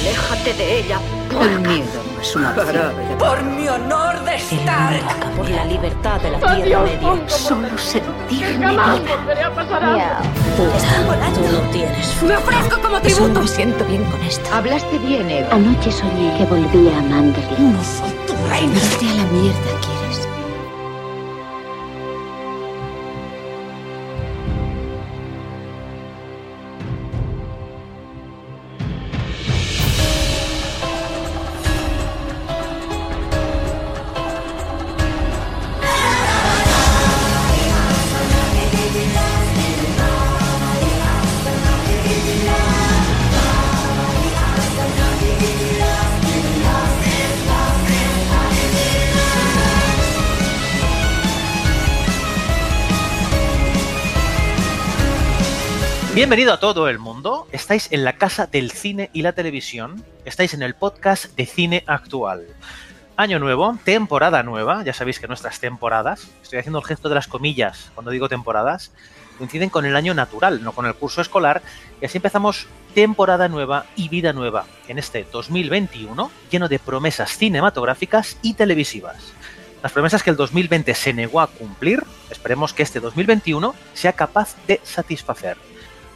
[0.00, 0.98] Aléjate de ella.
[1.40, 2.92] El miedo no es una opción.
[3.18, 5.34] Por mi honor de Stark.
[5.36, 7.28] Por la libertad de la Tierra Media.
[7.28, 9.16] Solo sentirme Jamás viva.
[9.16, 10.04] volveré a pasar hambre.
[10.76, 11.40] Están volando.
[11.40, 13.40] Tú no tienes Me ofrezco como tributo.
[13.42, 14.48] me siento bien con esto.
[14.54, 15.48] Hablaste bien, Eva.
[15.54, 17.58] Anoche soñé que volvía a Manderley.
[17.60, 18.72] No soy tu reina.
[18.74, 19.80] Vete a la mierda,
[56.26, 57.46] Bienvenido a todo el mundo.
[57.52, 60.04] Estáis en la casa del cine y la televisión.
[60.24, 62.48] Estáis en el podcast de cine actual.
[63.16, 64.82] Año nuevo, temporada nueva.
[64.82, 68.90] Ya sabéis que nuestras temporadas, estoy haciendo el gesto de las comillas cuando digo temporadas,
[69.38, 71.62] coinciden con el año natural, no con el curso escolar.
[72.00, 78.36] Y así empezamos temporada nueva y vida nueva en este 2021, lleno de promesas cinematográficas
[78.42, 79.32] y televisivas.
[79.80, 84.56] Las promesas que el 2020 se negó a cumplir, esperemos que este 2021 sea capaz
[84.66, 85.56] de satisfacer.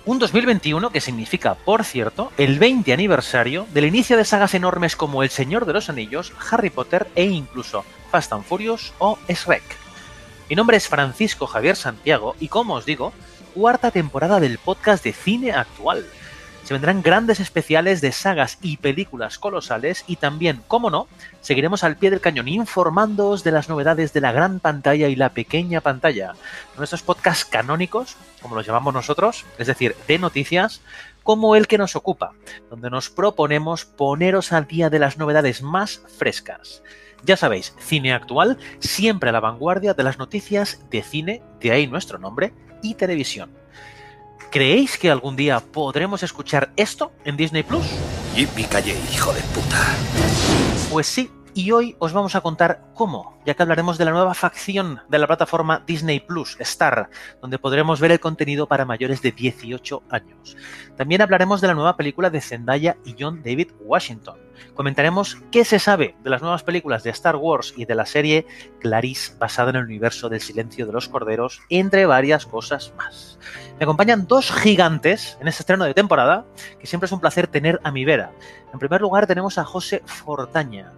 [0.06, 5.22] Un 2021 que significa, por cierto, el 20 aniversario del inicio de sagas enormes como
[5.22, 9.62] El Señor de los Anillos, Harry Potter e incluso Fast and Furious o Shrek.
[10.48, 13.12] Mi nombre es Francisco Javier Santiago y como os digo,
[13.54, 16.06] cuarta temporada del podcast de cine actual.
[16.70, 21.08] Se vendrán grandes especiales de sagas y películas colosales y también, como no,
[21.40, 25.30] seguiremos al pie del cañón informándoos de las novedades de la gran pantalla y la
[25.30, 26.34] pequeña pantalla.
[26.76, 30.80] Nuestros podcasts canónicos, como los llamamos nosotros, es decir, de noticias,
[31.24, 32.34] como el que nos ocupa,
[32.70, 36.84] donde nos proponemos poneros al día de las novedades más frescas.
[37.24, 41.88] Ya sabéis, cine actual, siempre a la vanguardia de las noticias de cine, de ahí
[41.88, 43.59] nuestro nombre, y televisión.
[44.50, 47.86] ¿Creéis que algún día podremos escuchar esto en Disney Plus?
[48.34, 49.76] Yippee calle, hijo de puta.
[50.90, 54.34] Pues sí, y hoy os vamos a contar cómo, ya que hablaremos de la nueva
[54.34, 59.30] facción de la plataforma Disney Plus, Star, donde podremos ver el contenido para mayores de
[59.30, 60.56] 18 años.
[60.96, 64.40] También hablaremos de la nueva película de Zendaya y John David Washington.
[64.74, 68.46] Comentaremos qué se sabe de las nuevas películas de Star Wars y de la serie
[68.80, 73.38] Clarice basada en el universo del silencio de los corderos, entre varias cosas más.
[73.78, 76.44] Me acompañan dos gigantes en este estreno de temporada,
[76.78, 78.32] que siempre es un placer tener a mi vera.
[78.72, 80.92] En primer lugar tenemos a José Fortaña.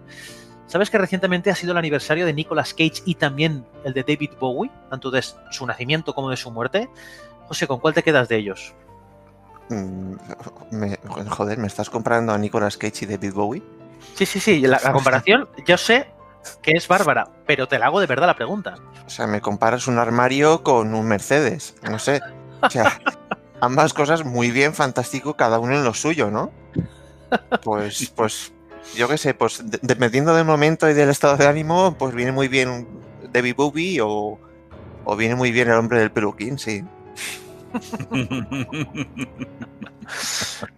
[0.67, 4.31] ¿Sabes que recientemente ha sido el aniversario de Nicolas Cage y también el de David
[4.39, 6.89] Bowie, tanto de su nacimiento como de su muerte?
[7.47, 8.73] José, ¿con cuál te quedas de ellos?
[9.69, 10.15] Mm,
[10.71, 10.97] me-
[11.29, 13.63] joder, ¿me estás comparando a Nicolas Cage y David Bowie?
[14.15, 16.07] Sí, sí, sí, la, la comparación yo sé
[16.61, 18.75] que es bárbara, pero te la hago de verdad la pregunta.
[19.05, 22.19] O sea, me comparas un armario con un Mercedes, no sé.
[22.61, 22.99] O sea,
[23.61, 26.51] ambas cosas muy bien, fantástico, cada uno en lo suyo, ¿no?
[27.63, 28.51] Pues, pues,
[28.95, 32.31] yo qué sé, pues de- dependiendo del momento y del estado de ánimo, pues viene
[32.33, 32.87] muy bien
[33.31, 34.37] David Bowie o,
[35.05, 36.83] o viene muy bien el hombre del peluquín, sí.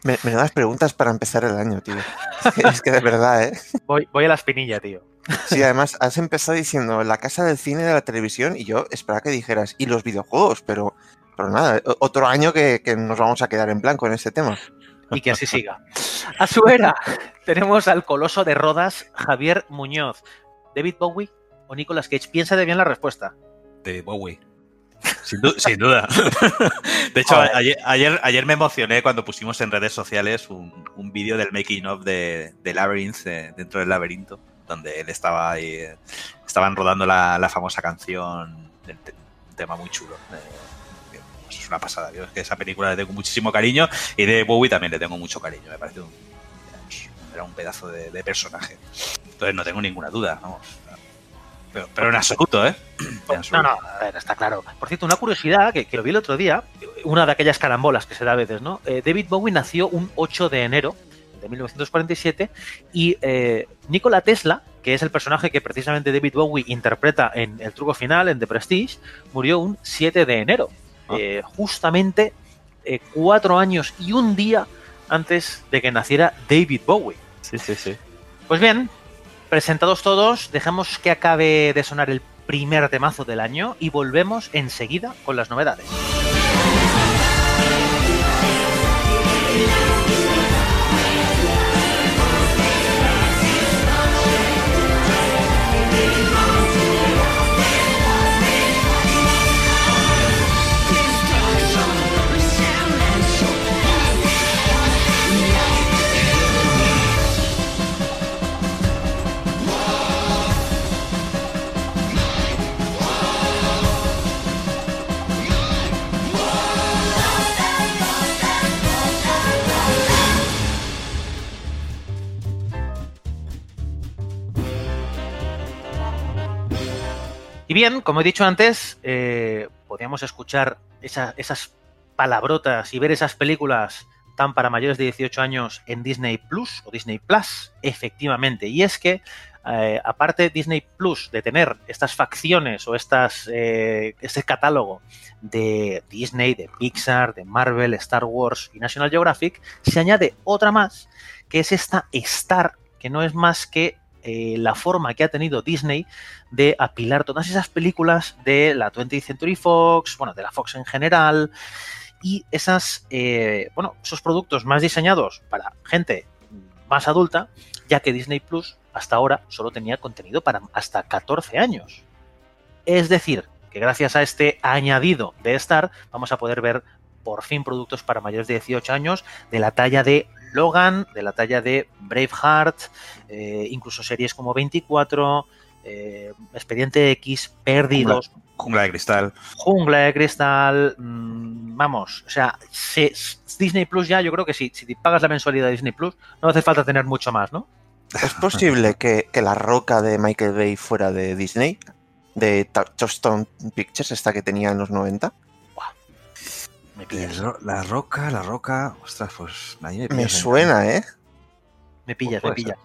[0.03, 1.95] Me, me das preguntas para empezar el año, tío.
[2.69, 3.57] Es que de verdad, ¿eh?
[3.85, 5.03] Voy, voy a la espinilla, tío.
[5.47, 8.85] Sí, además has empezado diciendo la casa del cine y de la televisión y yo
[8.91, 10.95] esperaba que dijeras y los videojuegos, pero,
[11.35, 14.57] pero nada, otro año que, que nos vamos a quedar en blanco en este tema.
[15.11, 15.83] Y que así siga.
[16.39, 16.95] A su era
[17.45, 20.23] tenemos al coloso de Rodas, Javier Muñoz.
[20.75, 21.29] David Bowie
[21.67, 22.29] o Nicolas Cage.
[22.29, 23.35] Piensa de bien la respuesta.
[23.83, 24.39] De Bowie.
[25.23, 26.07] Sin, du- sin duda.
[27.13, 31.37] De hecho, ayer, ayer, ayer me emocioné cuando pusimos en redes sociales un, un vídeo
[31.37, 33.23] del making of de, de Labyrinth,
[33.55, 35.79] dentro del laberinto, donde él estaba ahí,
[36.45, 39.13] estaban rodando la, la famosa canción, del te-
[39.49, 40.15] un tema muy chulo.
[40.33, 42.11] eh, pues, es una pasada.
[42.11, 43.87] Yo es que esa película le tengo muchísimo cariño
[44.17, 45.69] y de Bowie también le tengo mucho cariño.
[45.69, 46.09] Me parece un,
[47.33, 48.77] era un pedazo de, de personaje.
[49.25, 50.59] Entonces no tengo ninguna duda, vamos.
[51.75, 52.73] Pero, pero en absoluto, ¿eh?
[53.29, 54.63] En No, no, a ver, está claro.
[54.79, 56.63] Por cierto, una curiosidad que, que lo vi el otro día,
[57.03, 58.79] una de aquellas carambolas que se da a veces, ¿no?
[58.85, 60.95] Eh, David Bowie nació un 8 de enero
[61.41, 62.49] de 1947
[62.93, 67.73] y eh, Nikola Tesla, que es el personaje que precisamente David Bowie interpreta en El
[67.73, 68.97] truco final, en The Prestige,
[69.33, 70.69] murió un 7 de enero.
[71.09, 71.17] Ah.
[71.19, 72.31] Eh, justamente
[72.85, 74.65] eh, cuatro años y un día
[75.09, 77.17] antes de que naciera David Bowie.
[77.41, 77.97] Sí, sí, sí.
[78.47, 78.89] Pues bien,
[79.55, 85.15] presentados todos, dejamos que acabe de sonar el primer temazo del año y volvemos enseguida
[85.23, 85.85] con las novedades.
[127.75, 131.75] Bien, como he dicho antes, eh, podíamos escuchar esa- esas
[132.15, 134.07] palabrotas y ver esas películas
[134.37, 138.67] tan para mayores de 18 años en Disney Plus o Disney Plus, efectivamente.
[138.67, 139.21] Y es que,
[139.65, 145.01] eh, aparte Disney Plus de tener estas facciones o estas, eh, este catálogo
[145.41, 151.09] de Disney, de Pixar, de Marvel, Star Wars y National Geographic, se añade otra más,
[151.49, 155.61] que es esta Star, que no es más que eh, la forma que ha tenido
[155.61, 156.07] Disney
[156.49, 160.83] de apilar todas esas películas de la 20th Century Fox, bueno, de la Fox en
[160.83, 161.51] general,
[162.23, 166.25] y esas, eh, bueno, esos productos más diseñados para gente
[166.89, 167.49] más adulta,
[167.87, 172.01] ya que Disney Plus hasta ahora solo tenía contenido para hasta 14 años.
[172.87, 176.83] Es decir, que gracias a este añadido de Star vamos a poder ver
[177.23, 181.33] por fin productos para mayores de 18 años de la talla de Logan, de la
[181.33, 182.77] talla de Braveheart,
[183.29, 185.45] eh, incluso series como 24,
[185.83, 189.33] eh, Expediente X, Perdidos, Jungla de cristal.
[189.57, 193.13] Jungla de Cristal, mm, vamos, o sea, se-
[193.59, 196.15] Disney Plus ya, yo creo que sí, si te pagas la mensualidad de Disney Plus,
[196.41, 197.67] no hace falta tener mucho más, ¿no?
[198.23, 201.77] ¿Es posible que, que la roca de Michael Bay fuera de Disney?
[202.33, 205.33] De Touchstone Pictures, esta que tenía en los 90.
[206.97, 208.95] Me pillas, El ro- La roca, la roca.
[209.03, 209.77] Ostras, pues.
[209.81, 210.37] ahí Me pillas, ¿eh?
[210.37, 211.03] suena, ¿eh?
[212.05, 212.77] me pillas, me pillas.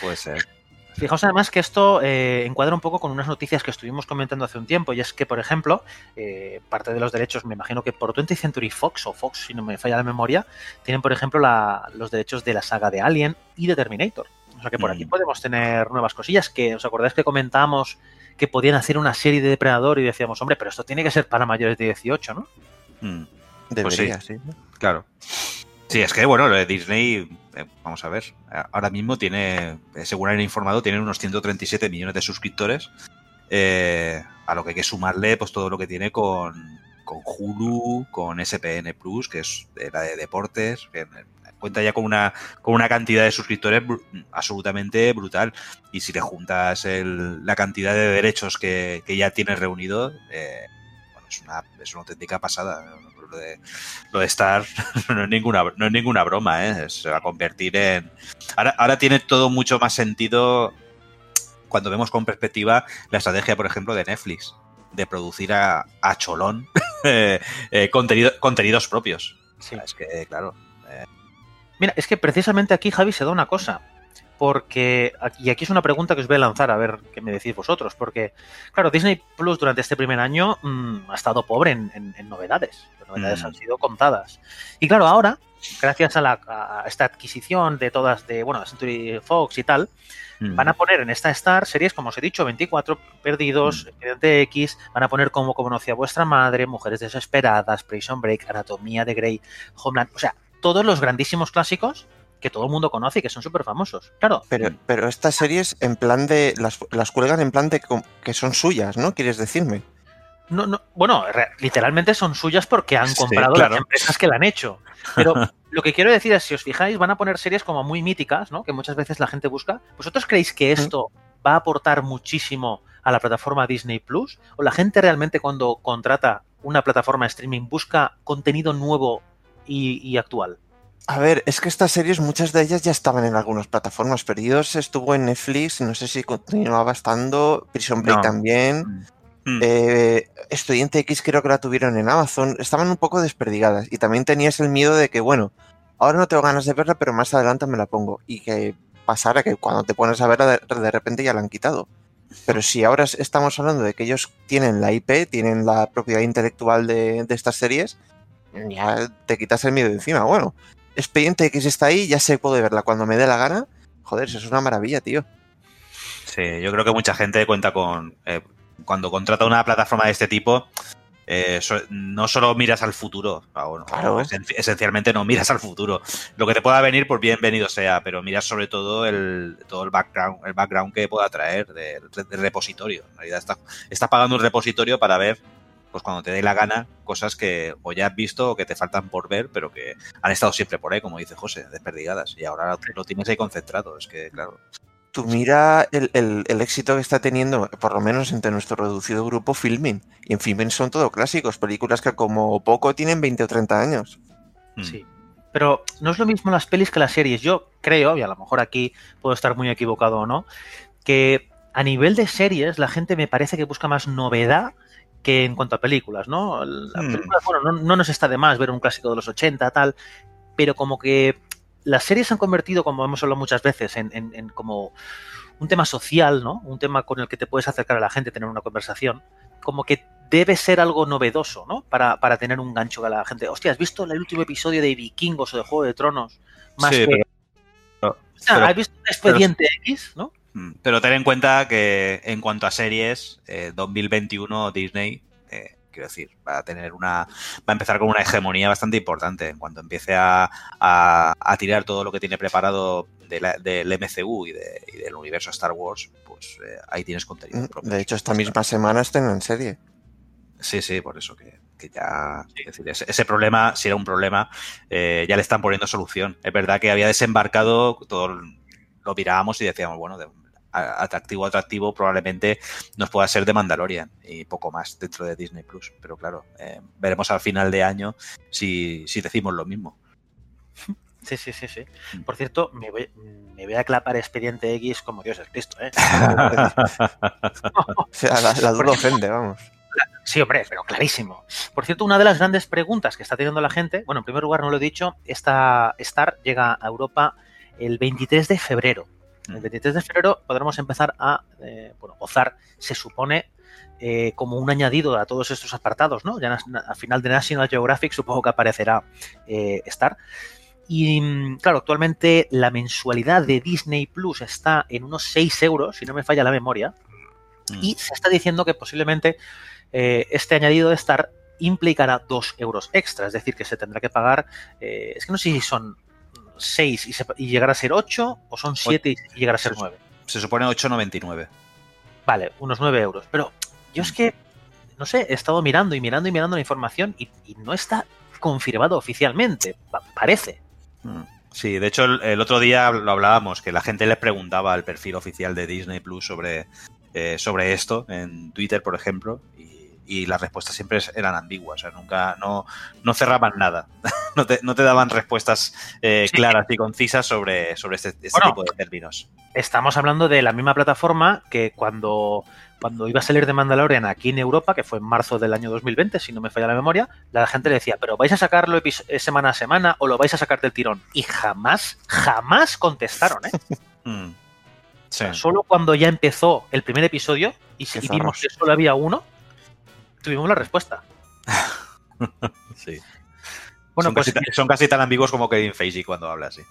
[0.00, 0.48] Puede ser.
[0.96, 4.58] Fijaos además que esto eh, encuadra un poco con unas noticias que estuvimos comentando hace
[4.58, 5.82] un tiempo, y es que, por ejemplo,
[6.14, 9.54] eh, parte de los derechos, me imagino que por 20th Century Fox o Fox, si
[9.54, 10.46] no me falla la memoria,
[10.84, 14.26] tienen, por ejemplo, la- los derechos de la saga de Alien y de Terminator.
[14.56, 15.08] O sea que por aquí Mm.
[15.08, 17.98] podemos tener nuevas cosillas que, ¿os acordáis que comentamos
[18.36, 21.26] que podían hacer una serie de Depredador y decíamos, hombre, pero esto tiene que ser
[21.28, 22.46] para mayores de 18, ¿no?
[23.00, 23.24] Mm,
[23.70, 24.34] Debería, sí.
[24.78, 25.06] claro.
[25.88, 28.24] Sí, es que, bueno, lo de Disney, eh, vamos a ver,
[28.72, 32.90] ahora mismo tiene, según han informado, tienen unos 137 millones de suscriptores,
[33.50, 38.06] eh, a lo que hay que sumarle pues todo lo que tiene con, con Hulu,
[38.10, 41.06] con SPN Plus, que es la de deportes, que eh,
[41.60, 42.32] cuenta ya con una,
[42.62, 43.82] con una cantidad de suscriptores
[44.32, 45.52] absolutamente brutal.
[45.92, 50.66] Y si le juntas el- la cantidad de derechos que, que ya tienes reunido, eh,
[51.12, 52.84] bueno, es una, es una auténtica pasada.
[53.34, 53.58] Lo de,
[54.12, 54.64] lo de Star
[55.08, 56.88] no es ninguna, no es ninguna broma, ¿eh?
[56.88, 58.10] se va a convertir en...
[58.56, 60.72] Ahora, ahora tiene todo mucho más sentido
[61.68, 64.54] cuando vemos con perspectiva la estrategia, por ejemplo, de Netflix,
[64.92, 66.68] de producir a, a cholón
[67.04, 67.40] eh,
[67.72, 69.36] eh, contenido- contenidos propios.
[69.58, 69.76] Sí.
[69.84, 70.54] Es que, claro,
[71.80, 73.80] Mira, es que precisamente aquí, Javi, se da una cosa.
[74.44, 77.32] Porque, y aquí es una pregunta que os voy a lanzar a ver qué me
[77.32, 77.94] decís vosotros.
[77.94, 78.34] Porque,
[78.72, 82.86] claro, Disney Plus durante este primer año mm, ha estado pobre en, en- en novedades.
[83.00, 83.46] Las novedades Mm.
[83.46, 84.40] han sido contadas.
[84.80, 85.38] Y claro, ahora,
[85.80, 89.88] gracias a, la, a esta adquisición de todas, de, bueno, de Century Fox y tal,
[90.40, 90.56] Mm.
[90.56, 93.88] van a poner en esta Star series, como os he dicho, 24 Perdidos, Mm.
[93.88, 99.14] Expediente X, van a poner como Conocía vuestra madre, Mujeres Desesperadas, Prison Break, Anatomía de
[99.14, 99.40] Grey,
[99.82, 102.06] Homeland, o sea, todos los grandísimos clásicos
[102.44, 104.12] que todo el mundo conoce y que son súper famosos.
[104.20, 106.52] Claro, Pero, pero estas series en plan de.
[106.58, 107.80] Las, las cuelgan en plan de
[108.22, 109.14] que son suyas, ¿no?
[109.14, 109.82] ¿Quieres decirme?
[110.50, 111.24] no, no, bueno,
[111.58, 113.70] literalmente son suyas porque han Sí, comprado claro.
[113.70, 114.78] las empresas que la han hecho.
[115.14, 115.32] Pero
[115.70, 118.52] lo que quiero decir es, si os fijáis, van a poner series como muy míticas,
[118.52, 118.62] ¿no?
[118.62, 119.80] Que muchas veces la gente busca.
[119.96, 121.10] ¿Vosotros creéis que esto
[121.44, 124.38] va a aportar muchísimo a la plataforma Disney Plus?
[124.56, 129.22] ¿O la gente realmente cuando contrata una plataforma de streaming busca contenido nuevo
[129.66, 130.58] y, y actual?
[131.06, 134.24] A ver, es que estas series, muchas de ellas ya estaban en algunas plataformas.
[134.24, 137.66] Perdidos estuvo en Netflix, no sé si continuaba estando.
[137.72, 138.22] Prison Break No.
[138.22, 139.06] también.
[139.44, 139.60] Mm.
[139.62, 142.56] Eh, Estudiante X creo que la tuvieron en Amazon.
[142.58, 143.86] Estaban un poco desperdigadas.
[143.90, 145.52] Y también tenías el miedo de que, bueno,
[145.98, 148.20] ahora no tengo ganas de verla, pero más adelante me la pongo.
[148.26, 151.50] Y que pasara que cuando te pones a verla, de, de repente ya la han
[151.50, 151.86] quitado.
[152.46, 156.20] Pero si ahora es- estamos hablando de que ellos tienen la IP, tienen la propiedad
[156.22, 157.98] intelectual de, de estas series,
[158.70, 160.24] ya te quitas el miedo de encima.
[160.24, 160.54] Bueno,
[160.96, 163.66] Expediente X está ahí, ya sé, puedo verla cuando me dé la gana.
[164.02, 165.24] Joder, eso es una maravilla, tío.
[166.26, 168.14] Sí, yo creo que mucha gente cuenta con.
[168.26, 168.40] eh,
[168.84, 170.66] cuando contrata una plataforma de este tipo,
[171.26, 174.20] eh, so- no solo miras al futuro, bueno, Claro.
[174.20, 176.02] esen- esencialmente no miras al futuro.
[176.36, 179.90] Lo que te pueda venir, pues bienvenido sea, pero miras sobre todo el, todo el
[179.90, 183.04] background, el background que pueda traer del, del repositorio.
[183.12, 183.58] En realidad estás,
[183.88, 185.38] estás pagando un repositorio para ver,
[185.94, 188.74] pues cuando te dé la gana, cosas que o ya has visto o que te
[188.74, 192.34] faltan por ver, pero que han estado siempre por ahí, como dice José, desperdigadas.
[192.36, 193.96] Y ahora lo tienes ahí concentrado.
[193.96, 194.58] Es que, claro.
[195.12, 199.24] Tú mira el, el- el éxito que está teniendo, por lo menos entre nuestro reducido
[199.24, 200.02] grupo Filmin.
[200.24, 204.18] Y en Filmin son todo clásicos, películas que como poco tienen 20 o 30 años.
[204.74, 204.82] Mm.
[204.82, 205.06] Sí.
[205.52, 207.40] Pero no es lo mismo las pelis que las series.
[207.40, 210.44] Yo creo, y a lo mejor aquí puedo estar muy equivocado o no,
[211.04, 214.72] que a nivel de series, la gente me parece que busca más novedad
[215.24, 216.64] que en cuanto a películas, ¿no?
[216.64, 217.12] La Hmm.
[217.12, 219.96] película, bueno, no, no nos está de más ver un clásico de los 80, tal,
[220.54, 221.40] pero como que
[221.82, 224.92] las series se han convertido, como hemos hablado muchas veces, en, en- en como
[225.58, 226.60] un tema social, ¿no?
[226.64, 229.22] Un tema con el que te puedes acercar a la gente, tener una conversación,
[229.62, 231.82] como que debe ser algo novedoso, ¿no?
[231.88, 233.48] Para, para tener un gancho a la gente.
[233.48, 236.40] Hostia, ¿has visto el último episodio de Vikingos o de Juego de Tronos?
[236.78, 237.06] Más Sí, que...
[237.06, 237.24] pero-
[238.00, 238.16] pero-
[238.48, 240.32] Ah, pero- ¿Has visto Expediente X, no?
[240.54, 246.08] Mm, Pero ten en cuenta que en cuanto a series, eh, 2021 Disney, eh, quiero
[246.08, 247.28] decir, va a tener una, va
[247.66, 249.48] a empezar con una hegemonía bastante importante.
[249.48, 250.48] En cuanto empiece a,
[250.80, 254.98] a- a tirar todo lo que tiene preparado de la- del MCU y, de- y
[254.98, 257.88] del universo Star Wars, pues eh, ahí tienes contenido propio.
[257.90, 259.78] Mm, De hecho, esta misma semana estrenan serie.
[260.60, 262.46] Sí, sí, por eso que, que ya.
[262.56, 264.48] es decir, ese, ese problema, si era un problema,
[264.88, 266.38] eh, ya le están poniendo solución.
[266.42, 268.28] Es verdad que había desembarcado, todo
[269.04, 270.28] lo mirábamos y decíamos, bueno, de-
[270.74, 272.58] atractivo, atractivo, probablemente
[272.96, 275.92] nos pueda ser de Mandalorian y poco más dentro de Disney Plus.
[276.00, 278.16] Pero claro, eh, veremos al final de año
[278.50, 279.98] si, si decimos lo mismo.
[281.22, 281.84] Sí, sí, sí, sí.
[282.12, 282.22] Mm.
[282.22, 283.10] Por cierto, me voy,
[283.54, 285.90] me voy a clapar Expediente X como Dios es Cristo, ¿eh?
[287.96, 289.58] O sea, la, la duda ofende, vamos.
[290.24, 291.44] Sí, hombre, pero clarísimo.
[291.74, 294.42] Por cierto, una de las grandes preguntas que está teniendo la gente, bueno, en primer
[294.42, 297.36] lugar, no lo he dicho, esta Star llega a Europa
[297.78, 299.06] el 23 de febrero.
[299.48, 303.50] El 23 de febrero podremos empezar a eh, bueno, gozar, se supone,
[304.00, 306.40] eh, como un añadido a todos estos apartados, ¿no?
[306.40, 309.04] Ya al final de National Geographic supongo que aparecerá
[309.46, 310.16] eh, Star.
[310.88, 316.06] Y mm, claro, actualmente la mensualidad de Disney Plus está en unos 6 euros, si
[316.06, 316.92] no me falla la memoria,
[317.80, 319.38] y se está diciendo que posiblemente
[319.92, 324.10] eh, este añadido de Star implicará 2 euros extra, es decir, que se tendrá que
[324.10, 324.44] pagar,
[324.80, 325.96] es que no sé si son
[326.56, 329.74] 6 y, se- y llegar a ser 8 o son 7 y llegar a ser
[329.78, 329.96] 9.
[330.26, 331.48] Se supone 8.99.
[332.26, 333.24] Vale, unos 9 euros.
[333.30, 333.52] Pero
[333.94, 334.34] yo es que,
[334.98, 338.06] no sé, he estado mirando y mirando y mirando la información y, y no está
[338.40, 340.60] confirmado oficialmente, pa- parece.
[341.02, 341.22] Mm.
[341.52, 344.82] Sí, de hecho el, el otro día lo hablábamos, que la gente les preguntaba al
[344.84, 346.66] perfil oficial de Disney Plus sobre,
[347.12, 349.62] eh, sobre esto, en Twitter, por ejemplo, y,
[350.06, 352.66] y las respuestas siempre eran ambiguas, o sea, nunca, no,
[353.02, 353.86] no cerraban nada,
[354.36, 356.36] no, te, no te daban respuestas eh, Sí.
[356.36, 358.46] claras y concisas sobre, sobre este, este Bueno.
[358.48, 359.28] tipo de términos.
[359.54, 362.44] Estamos hablando de la misma plataforma que cuando,
[362.80, 365.70] cuando iba a salir de Mandalorian aquí en Europa, que fue en marzo del año
[365.70, 368.82] 2020, si no me falla la memoria, la gente le decía, pero ¿vais a sacarlo
[368.84, 371.00] eh, semana a semana o lo vais a sacar del tirón?
[371.12, 373.50] Y jamás, jamás contestaron, ¿eh?
[374.06, 374.34] Mm.
[375.08, 375.24] Sí.
[375.32, 379.22] Solo cuando ya empezó el primer episodio y, y vimos que solo había uno,
[380.24, 381.04] tuvimos la respuesta.
[382.74, 382.98] sí.
[383.94, 386.62] Bueno, son, pues casi, son casi tan ambiguos como Kevin Feige cuando habla así.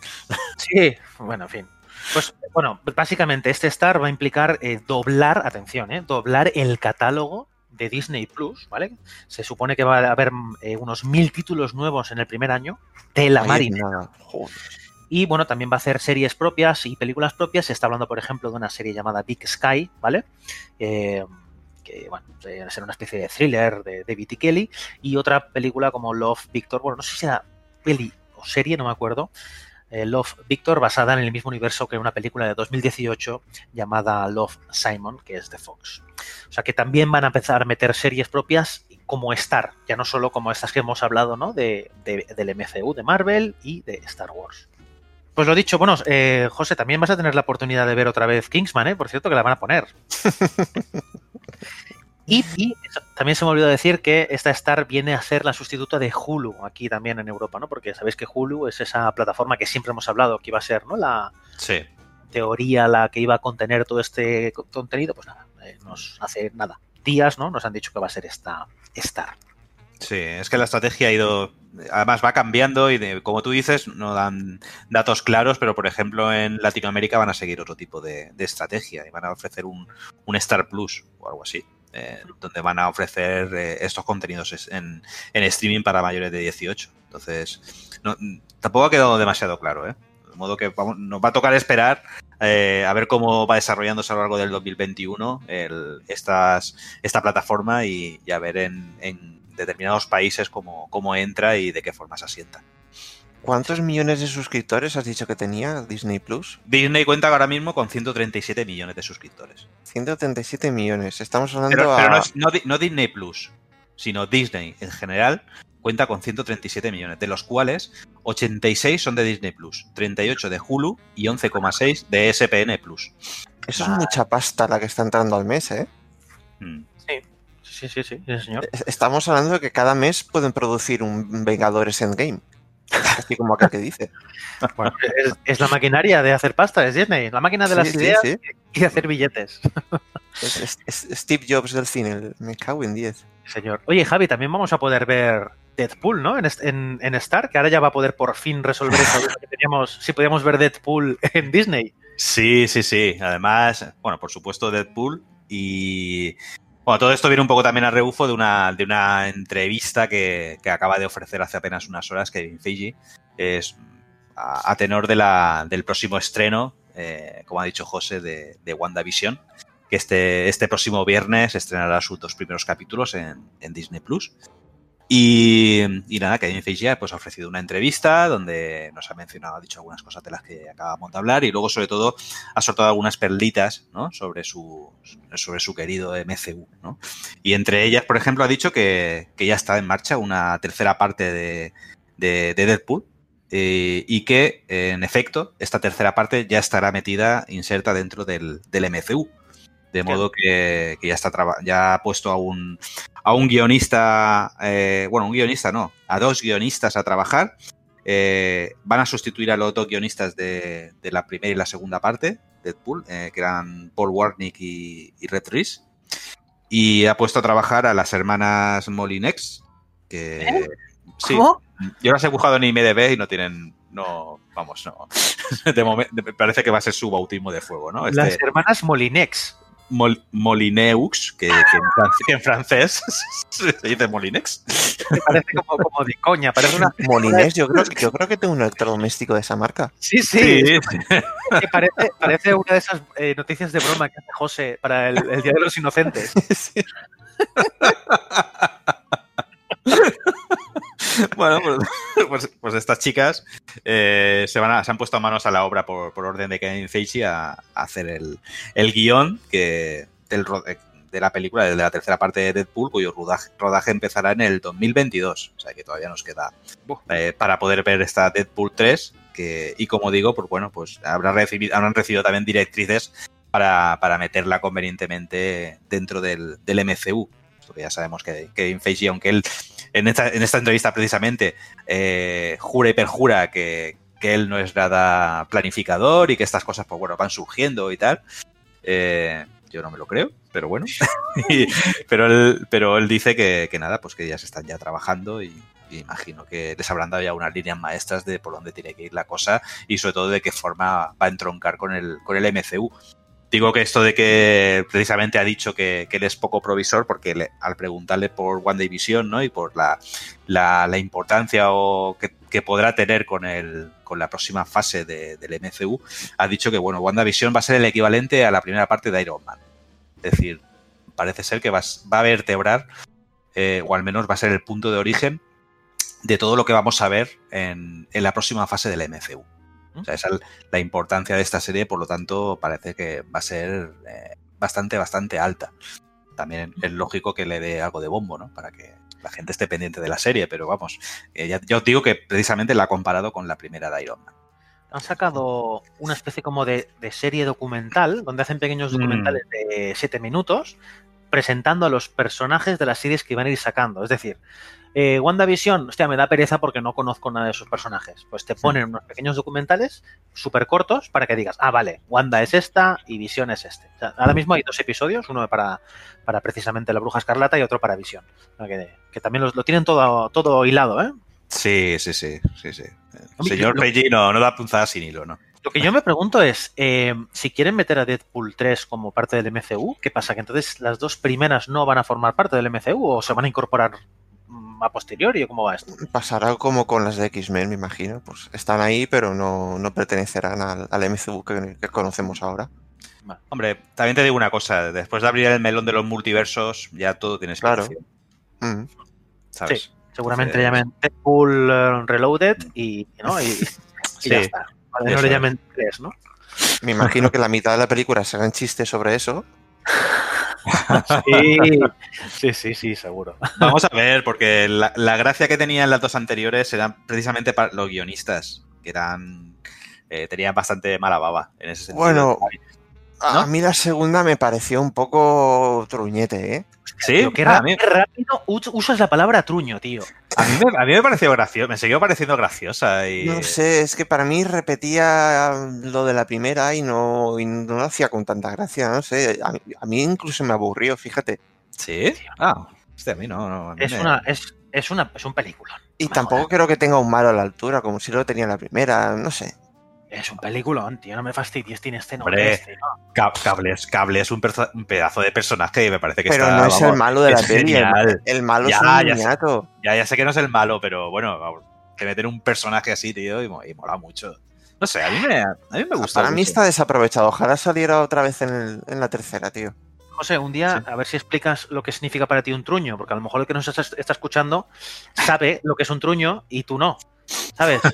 [0.58, 1.68] sí, bueno, en fin.
[2.12, 7.48] Pues bueno, básicamente este Star va a implicar eh, doblar, atención, eh, doblar el catálogo
[7.72, 8.92] de Disney Plus, ¿vale?
[9.28, 10.32] Se supone que va a haber
[10.62, 12.78] eh, unos mil títulos nuevos en el primer año
[13.16, 14.10] de la Marina.
[15.10, 17.68] Y bueno, también va a hacer series propias y películas propias.
[17.68, 20.26] Se está hablando, por ejemplo, de una serie llamada Big Sky, ¿vale?
[21.84, 24.70] Que, bueno, será una especie de thriller de David y Kelly.
[25.02, 27.44] Y otra película como Love Victor, bueno, no sé si era
[27.84, 29.30] peli o serie, no me acuerdo.
[29.92, 33.42] eh, Love Victor, basada en el mismo universo que una película de 2018
[33.74, 36.02] llamada Love Simon, que es de Fox.
[36.50, 40.06] O sea que también van a empezar a meter series propias como Star, ya no
[40.06, 41.54] solo como estas que hemos hablado, ¿no?
[41.54, 44.68] De, de- del MCU, de Marvel y de Star Wars.
[45.36, 48.26] Pues lo dicho, bueno, eh, José, también vas a tener la oportunidad de ver otra
[48.28, 48.96] vez Kingsman, ¿eh?
[48.96, 49.88] Por cierto, que la van a poner.
[52.26, 52.74] y,
[53.16, 56.56] también se me olvidó decir que esta Star viene a ser la sustituta de Hulu
[56.66, 57.68] aquí también en Europa, ¿no?
[57.68, 60.86] Porque sabéis que Hulu es esa plataforma que siempre hemos hablado que iba a ser,
[60.86, 60.96] ¿no?
[60.96, 61.86] La Sí.
[62.32, 66.52] teoría la que iba a contener todo este co- contenido, pues nada, eh, nos hace
[66.56, 66.80] nada.
[67.04, 67.52] Días, ¿no?
[67.52, 69.36] Nos han dicho que va a ser esta Star.
[70.08, 71.54] Sí, es que la estrategia ha ido,
[71.92, 76.34] además va cambiando y de- como tú dices, no dan datos claros, pero por ejemplo
[76.34, 79.88] en Latinoamérica van a seguir otro tipo de, estrategia y van a ofrecer un,
[80.26, 85.04] un Star Plus o algo así, eh, donde van a ofrecer eh, estos contenidos en,
[85.34, 86.90] en streaming para mayores de 18.
[87.06, 87.62] Entonces,
[88.04, 88.18] no-
[88.60, 89.96] tampoco ha quedado demasiado claro, ¿eh?
[90.30, 92.04] De modo que vamos- nos va a tocar esperar
[92.42, 97.86] eh, a ver cómo va desarrollándose a lo largo del 2021 el- estas, esta plataforma
[97.86, 102.18] y, y a ver en, en determinados países cómo, cómo entra y de qué forma
[102.18, 102.64] se asienta.
[103.42, 106.60] ¿Cuántos millones de suscriptores has dicho que tenía Disney Plus?
[106.66, 109.68] Disney cuenta ahora mismo con 137 millones de suscriptores.
[109.84, 111.20] 137 millones.
[111.20, 111.98] Estamos hablando Pero, a...
[111.98, 113.52] pero no, es- no Di- no Disney Plus,
[113.98, 115.44] sino Disney en general
[115.82, 117.92] cuenta con 137 millones, de los cuales
[118.24, 123.12] 86 son de Disney Plus, 38 de Hulu y 11,6 de SPN Plus.
[123.68, 125.88] Eso es mucha pasta la que está entrando al mes, ¿eh?
[126.62, 126.84] Mm.
[127.90, 128.70] Sí, sí, sí, señor.
[128.86, 132.40] Estamos hablando de que cada mes pueden producir un Vengadores Endgame.
[133.18, 134.12] Así como acá que dice.
[134.78, 137.30] Bueno, es, es la maquinaria de hacer pasta, es Disney.
[137.32, 138.38] La máquina de las Sí, ideas sí.
[138.74, 139.62] y de hacer billetes.
[140.42, 142.12] Es, es- es Steve Jobs del cine.
[142.12, 143.26] el- Me cago en 10.
[143.46, 143.82] Señor.
[143.86, 146.38] Oye, Javi, también vamos a poder ver Deadpool, ¿no?
[146.38, 149.34] En, est- en, en Star, que ahora ya va a poder por fin resolver duda
[149.42, 151.94] que teníamos, si podíamos ver Deadpool en Disney.
[152.18, 153.18] Sí, sí, sí.
[153.20, 156.38] Además, bueno, por supuesto Deadpool y...
[156.86, 160.58] Bueno, todo esto viene un poco también a rebufo de una, de una entrevista que,
[160.62, 162.96] que acaba de ofrecer hace apenas unas horas Kevin Feige.
[163.38, 163.78] Es
[164.36, 169.40] a, tenor del próximo estreno, eh, como ha dicho José, de, de WandaVision,
[169.90, 174.34] que este, este próximo viernes estrenará sus dos primeros capítulos en, en Disney Plus.
[175.10, 175.84] Y,
[176.20, 180.02] nada, Kevin Feige pues, ha ofrecido una entrevista donde nos ha mencionado, ha dicho algunas
[180.02, 182.16] cosas de las que acabamos de hablar y luego, sobre todo,
[182.56, 184.92] ha soltado algunas perlitas sobre, su,
[185.36, 186.68] sobre su querido MCU.
[186.82, 187.00] ¿no?
[187.44, 190.98] Y entre ellas, por ejemplo, ha dicho que, que ya está en marcha una tercera
[190.98, 191.74] parte de,
[192.18, 193.06] de, de Deadpool
[193.56, 199.30] eh, y que, en efecto, esta tercera parte ya estará metida, inserta dentro del MCU.
[199.94, 201.32] De modo que, que ya está
[201.64, 202.80] ya ha puesto a un,
[203.24, 207.56] a un guionista, eh, bueno, un guionista no, a dos guionistas a trabajar.
[208.06, 212.02] Eh, van a sustituir a los dos guionistas de, de la primera y la segunda
[212.02, 215.82] parte, Deadpool, eh, que eran Paul Warnick y, y Red Reese.
[216.70, 219.64] Y ha puesto a trabajar a las hermanas Molinex,
[220.10, 220.68] que
[221.20, 221.62] sí, ¿Cómo?
[222.02, 225.08] yo las he buscado en IMDB y no tienen, no, vamos, no.
[225.74, 228.08] De momento, parece que va a ser su bautismo de fuego, ¿no?
[228.08, 229.58] Este- Las hermanas Molinex.
[229.94, 233.02] Mol- Molineux, que, que en francés, que en francés
[233.50, 234.64] se dice Molinex.
[235.12, 236.94] Me parece como, como de coña, parece una...
[237.08, 239.92] Molinés, yo creo, que- yo creo que tengo un electrodoméstico de esa marca.
[240.00, 244.80] Sí, sí, que parece, parece una de esas eh, noticias de broma que hace José
[244.82, 246.34] para el, el Día de los Inocentes.
[246.56, 246.82] Sí.
[251.38, 253.46] bueno, pues, pues- pues estas chicas
[253.86, 256.60] eh, se, van a- se han puesto manos a la obra por, por orden de
[256.60, 258.40] Kevin Feige a, a hacer el,
[258.76, 260.78] el guion que, del, eh,
[261.12, 264.60] de la película, de la tercera parte de Deadpool, cuyo rodaje, rodaje empezará en el
[264.62, 265.54] 2022.
[265.56, 266.52] O sea que todavía nos queda
[267.10, 269.14] eh, para poder ver esta Deadpool 3.
[269.34, 273.14] Que, y como digo, pues bueno, pues recibido, habrán recibido también directrices
[273.52, 277.30] para, para meterla convenientemente dentro del, del MCU.
[277.64, 279.44] Porque ya sabemos que Kevin Feige, aunque él
[279.94, 281.56] en esta, en esta entrevista precisamente
[281.88, 286.86] eh, jura y perjura que, que él no es nada planificador y que estas cosas,
[286.86, 288.22] pues bueno, van surgiendo y tal.
[288.82, 290.86] Eh, yo no me lo creo, pero bueno.
[292.08, 295.42] Pero, él, pero él dice que, que nada, pues que ya se están ya trabajando
[295.42, 295.52] y,
[295.90, 299.04] y imagino que les habrán dado ya unas líneas maestras de por dónde tiene que
[299.04, 302.38] ir la cosa y sobre todo de qué forma va a entroncar con el, con
[302.38, 302.92] el MCU.
[303.54, 307.76] Digo que esto de que precisamente ha dicho que, que es poco provisor porque al
[307.76, 309.44] preguntarle por WandaVision ¿no?
[309.44, 310.00] y por la,
[310.48, 312.18] la, la importancia o
[312.50, 316.02] que, podrá tener con, el, con la próxima fase de- del MCU,
[316.40, 319.22] ha dicho que bueno, WandaVision va a ser el equivalente a la primera parte de
[319.22, 319.60] Iron Man.
[320.24, 320.60] Es decir,
[321.16, 322.88] parece ser que va a vertebrar,
[323.54, 325.42] eh, o al menos va a ser el punto de origen
[326.24, 329.44] de todo lo que vamos a ver en, en la próxima fase del MCU.
[329.96, 330.40] O sea, esa es
[330.72, 334.98] la importancia de esta serie, por lo tanto, parece que va a ser eh, bastante,
[334.98, 335.72] bastante alta.
[336.36, 338.54] También es lógico que le dé algo de bombo, ¿no?
[338.54, 341.00] Para que la gente esté pendiente de la serie, pero vamos,
[341.34, 344.24] eh, ya, ya os digo que precisamente la ha comparado con la primera de Iron
[344.26, 344.34] Man.
[344.92, 348.98] Han sacado una especie como de, de serie documental, donde hacen pequeños Mm.
[348.98, 350.78] documentales de 7 minutos,
[351.30, 354.04] presentando a los personajes de las series que iban a ir sacando.
[354.04, 354.38] Es decir,
[354.96, 358.26] eh, WandaVision, hostia, me da pereza porque no conozco nada de sus personajes.
[358.30, 360.04] Pues te ponen unos pequeños documentales
[360.34, 363.88] súper cortos para que digas, ah, vale, Wanda es esta y Vision es este.
[363.96, 365.82] O sea, ahora mismo hay dos episodios, uno para,
[366.26, 367.96] para precisamente la Bruja Escarlata y otro para
[368.58, 371.12] sea, que, que también los- lo tienen todo, todo hilado, ¿eh?
[371.48, 372.84] Sí, sí, sí, sí, sí.
[373.42, 375.38] Señor Feige no, da punzada sin hilo, ¿no?
[375.64, 379.42] Lo que yo me pregunto es, eh, si quieren meter a Deadpool 3 como parte
[379.42, 380.34] del MCU, ¿qué pasa?
[380.34, 383.46] ¿Que entonces las dos primeras no van a formar parte del MCU o se van
[383.46, 383.92] a incorporar
[384.82, 385.94] a posteriori o cómo va esto?
[386.12, 388.22] Pasará como con las de X-Men, me imagino.
[388.26, 392.70] Pues están ahí, pero no, no pertenecerán al, al MCU que, que conocemos ahora.
[393.50, 397.14] Hombre, también te digo una cosa, después de abrir el melón de los multiversos, ya
[397.14, 397.88] todo tiene Claro.
[398.60, 398.84] Mm.
[399.50, 399.84] ¿sabes?
[399.84, 403.42] Sí, seguramente Entonces- le llamen Deadpool eh, Reloaded y, ¿no?
[403.42, 403.56] y, y
[404.20, 404.66] Sí, ya está.
[404.92, 406.12] Vale, no le llamen 3, ¿no?
[406.82, 409.44] Me imagino que la mitad de la película serán chistes sobre eso.
[411.26, 411.60] Sí,
[412.40, 413.36] sí, sí, sí, seguro.
[413.58, 417.74] Vamos a ver, porque la, la gracia que tenían las dos anteriores eran precisamente para
[417.74, 419.56] los guionistas, que eran
[420.10, 422.04] eh, tenían bastante mala baba en ese sentido.
[422.06, 422.38] Bueno,
[423.22, 423.40] ¿No?
[423.40, 426.66] a mí la segunda me pareció un poco truñete, ¿eh?
[427.00, 430.04] sí, qué, Ah, qué rápido us- usas la palabra truño, tío.
[430.38, 433.82] A mí me, a mí me pareció gracioso, me siguió pareciendo graciosa y No sé,
[433.82, 438.10] es que para mí repetía lo de la primera y no, y no lo hacía
[438.10, 439.40] con tanta gracia, no sé.
[439.44, 441.40] A mí, a mí incluso me aburrió, fíjate.
[441.70, 444.42] sí, ah, hostia, a mí no, no, a mí Es me- una, es,
[444.72, 445.74] es una, es un película.
[445.98, 448.58] Y tampoco creo que tenga un malo a la altura, como si lo tenía la
[448.58, 449.54] primera, no sé.
[450.14, 451.16] Es un peliculón, tío.
[451.16, 453.12] No me fastidies, tiene este no Hombre, este, ¿no?
[453.14, 456.68] Ca- Cables, Cable es un, pedazo de personaje y me parece que Pero está, no
[456.68, 457.74] es el malo de la peli,
[458.26, 459.38] el, malo Ya, es un ya sé.
[459.84, 461.64] Ya, ya sé que no es el malo, pero bueno, vamos,
[461.98, 464.36] que meter un personaje así, tío, y, y mola mucho.
[464.80, 466.22] No sé, a mí me, a mí me gusta.
[466.22, 467.30] Para mí está desaprovechado.
[467.30, 469.74] Ojalá saliera otra vez en, el- en la tercera, tío.
[470.12, 473.14] José, un día a ver si explicas lo que significa para ti un truño, porque
[473.14, 474.68] a lo mejor el que nos está, está escuchando
[475.14, 476.98] sabe lo que es un truño y tú no.
[477.26, 477.82] ¿Sabes?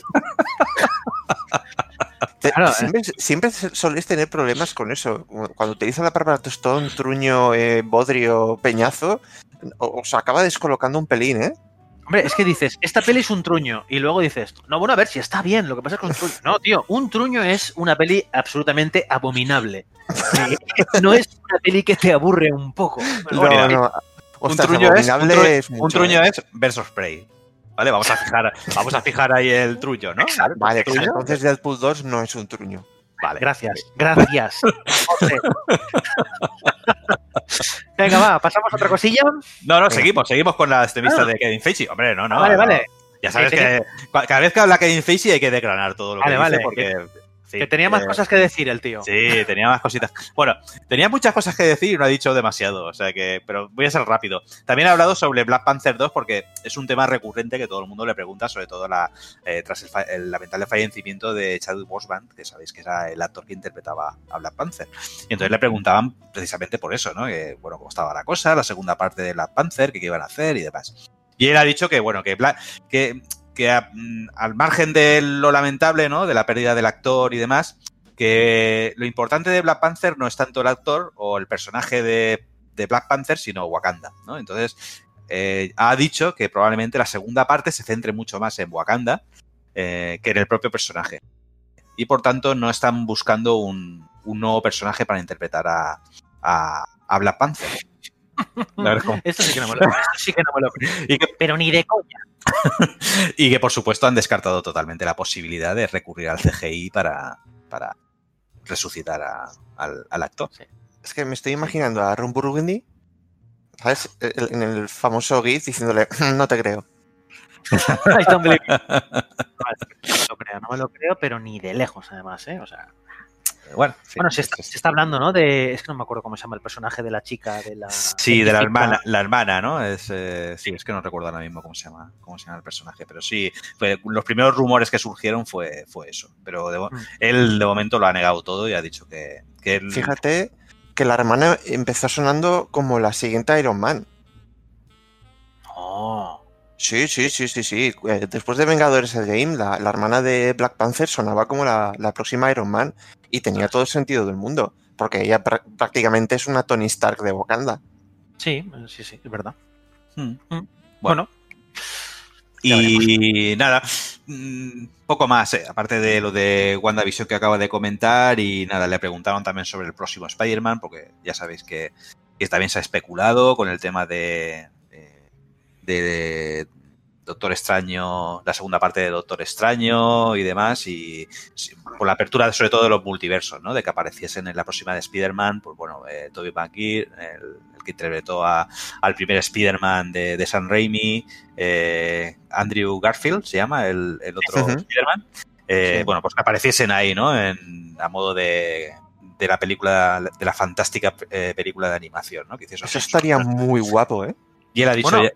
[2.41, 5.25] Claro, siempre, siempre soléis tener problemas con eso.
[5.55, 9.21] Cuando utilizan la palabra tostón, truño, eh, bodrio, peñazo,
[9.77, 11.53] os acaba descolocando un pelín, ¿eh?
[12.09, 14.95] Hombre, es que dices, esta peli es un truño, y luego dices, no, bueno, a
[14.95, 16.33] ver si está bien, lo que pasa es que un truño.
[16.43, 19.85] No, tío, un truño es una peli absolutamente abominable.
[20.33, 20.55] Eh,
[21.03, 23.03] No es una peli que te aburre un poco.
[23.31, 23.91] No, no.
[24.39, 26.31] un truño es, un abominable truño, es un mucho, truño ¿eh?
[26.33, 27.27] es versus Prey.
[27.79, 30.25] Vale, vamos a fijar, vamos a fijar ahí el truño, ¿no?
[30.57, 31.11] Vale, pues Truño.
[31.13, 32.85] entonces Deadpool 2 no es un truño.
[33.23, 33.39] Vale.
[33.39, 34.59] Gracias, gracias.
[35.07, 35.37] José.
[37.97, 39.21] Venga, va, pasamos a otra cosilla.
[39.65, 41.87] No, no, seguimos, seguimos con la extremista de Kevin Feige.
[41.89, 42.35] Hombre, no, no.
[42.35, 42.59] Ah, vale, no.
[42.59, 42.85] vale.
[43.23, 46.15] Ya sabes Que que cua- cada vez que habla Kevin Feige hay que declarar todo
[46.17, 47.28] lo que Vale, dice vale, porque...
[47.49, 49.01] sí, que tenía más eh, cosas que decir el tío.
[49.03, 50.11] Sí, tenía más cositas.
[50.35, 50.55] Bueno,
[50.87, 53.85] tenía muchas cosas que decir y no ha dicho demasiado, o sea que, pero voy
[53.85, 54.41] a ser rápido.
[54.65, 57.87] También ha hablado sobre Black Panther 2 porque es un tema recurrente que todo el
[57.87, 59.11] mundo le pregunta, sobre todo la,
[59.45, 63.45] eh, tras el, el lamentable fallecimiento de Chadwick Boseman, que sabéis que era el actor
[63.45, 64.87] que interpretaba a Black Panther.
[65.29, 67.25] Y entonces le preguntaban precisamente por eso, ¿no?
[67.25, 70.25] Que, bueno, cómo estaba la cosa, la segunda parte de Black Panther, qué iban a
[70.25, 71.09] hacer y demás.
[71.37, 72.59] Y él ha dicho que, bueno, que, Black-
[72.89, 73.21] que,
[73.59, 76.25] que mm, al margen de lo lamentable, ¿no?
[76.25, 77.77] De la pérdida del actor y demás,
[78.15, 82.45] que lo importante de Black Panther no es tanto el actor o el personaje de,
[82.87, 84.37] Black Panther, sino Wakanda, ¿no?
[84.37, 89.23] Entonces, eh, ha dicho que probablemente la segunda parte se centre mucho más en Wakanda
[89.75, 91.19] eh, que en el propio personaje.
[91.97, 97.88] Y por tanto, no están buscando un, nuevo personaje para interpretar a Black Panther.
[98.77, 99.81] La verdad es como- Esto sí que no me lo,
[100.17, 100.91] sí que no me lo creo.
[101.07, 102.19] Y que, Pero ni de coña.
[103.37, 107.95] y que, por supuesto, han descartado totalmente la posibilidad de recurrir al CGI para, para
[108.65, 110.49] resucitar a- al, al actor.
[111.03, 112.83] Es que me estoy imaginando a Ron Burgundy,
[113.81, 114.09] ¿sabes?
[114.19, 116.85] El- En el famoso GIF diciéndole, no te creo.
[117.71, 118.81] I don't believe it.
[118.89, 122.59] Vale, no me lo creo, no me lo creo, pero ni de lejos, además, ¿eh?
[122.59, 122.87] O sea,
[123.75, 125.31] Bueno, sí, bueno, se está, es- se está hablando, ¿no?
[125.31, 125.73] De.
[125.73, 127.89] Es que no me acuerdo cómo se llama el personaje de la chica, de la.
[127.89, 129.83] Sí, de la hermana, la hermana, ¿no?
[129.83, 132.57] Es, eh, sí, es que no recuerdo ahora mismo cómo se llama, cómo se llama
[132.57, 136.29] el personaje, pero sí, fue- los primeros rumores que surgieron fue, fue eso.
[136.43, 136.89] Pero de Mm.
[137.19, 140.51] él de momento lo ha negado todo y ha dicho que, que él- Fíjate
[140.95, 144.05] que la hermana empezó sonando como la siguiente Iron Man.
[145.63, 146.41] No.
[146.81, 147.93] Sí, sí, sí, sí, sí.
[148.07, 151.91] Eh, Después de Vengadores el Game, la, la hermana de Black Panther sonaba como la,
[151.97, 152.93] la próxima Iron Man
[153.29, 157.21] y tenía todo el sentido del mundo, porque ella prá- prácticamente es una Tony Stark
[157.21, 157.81] de Wakanda.
[158.37, 159.53] Sí, sí, sí, es verdad.
[160.15, 160.31] Mm.
[160.49, 160.67] Mm.
[161.01, 161.27] Bueno.
[162.63, 163.81] Bueno, Y nada,
[164.27, 168.87] mm, poco más, eh, aparte de lo de WandaVision que acaba de comentar y nada,
[168.87, 171.91] le preguntaron también sobre el próximo Spider-Man, porque ya sabéis que,
[172.37, 174.67] que también se ha especulado con el tema de,
[175.93, 176.67] de,
[177.29, 181.27] Doctor Extraño, la segunda parte de Doctor Extraño y demás, y
[181.99, 183.75] con la apertura sobre todo de los multiversos, ¿no?
[183.75, 187.83] De que apareciesen en la próxima de Spider-Man, pues bueno, eh, Tobey Maguire, el, el
[187.85, 188.67] que interpretó a,
[188.99, 191.23] al primer Spider-Man de, de San Raimi,
[191.55, 194.71] eh, Andrew Garfield se llama, el, el otro Ujú.
[194.71, 195.27] Spider-Man.
[195.67, 196.03] Eh, Sí.
[196.03, 197.39] Bueno, pues que apareciesen ahí, ¿no?
[197.39, 198.91] En, a modo de,
[199.37, 202.57] de la película, de la fantástica película de animación, ¿no?
[202.57, 204.35] Que Eso estaría muy guapo, ¿eh?
[204.73, 205.29] Y él ha dicho, Bueno,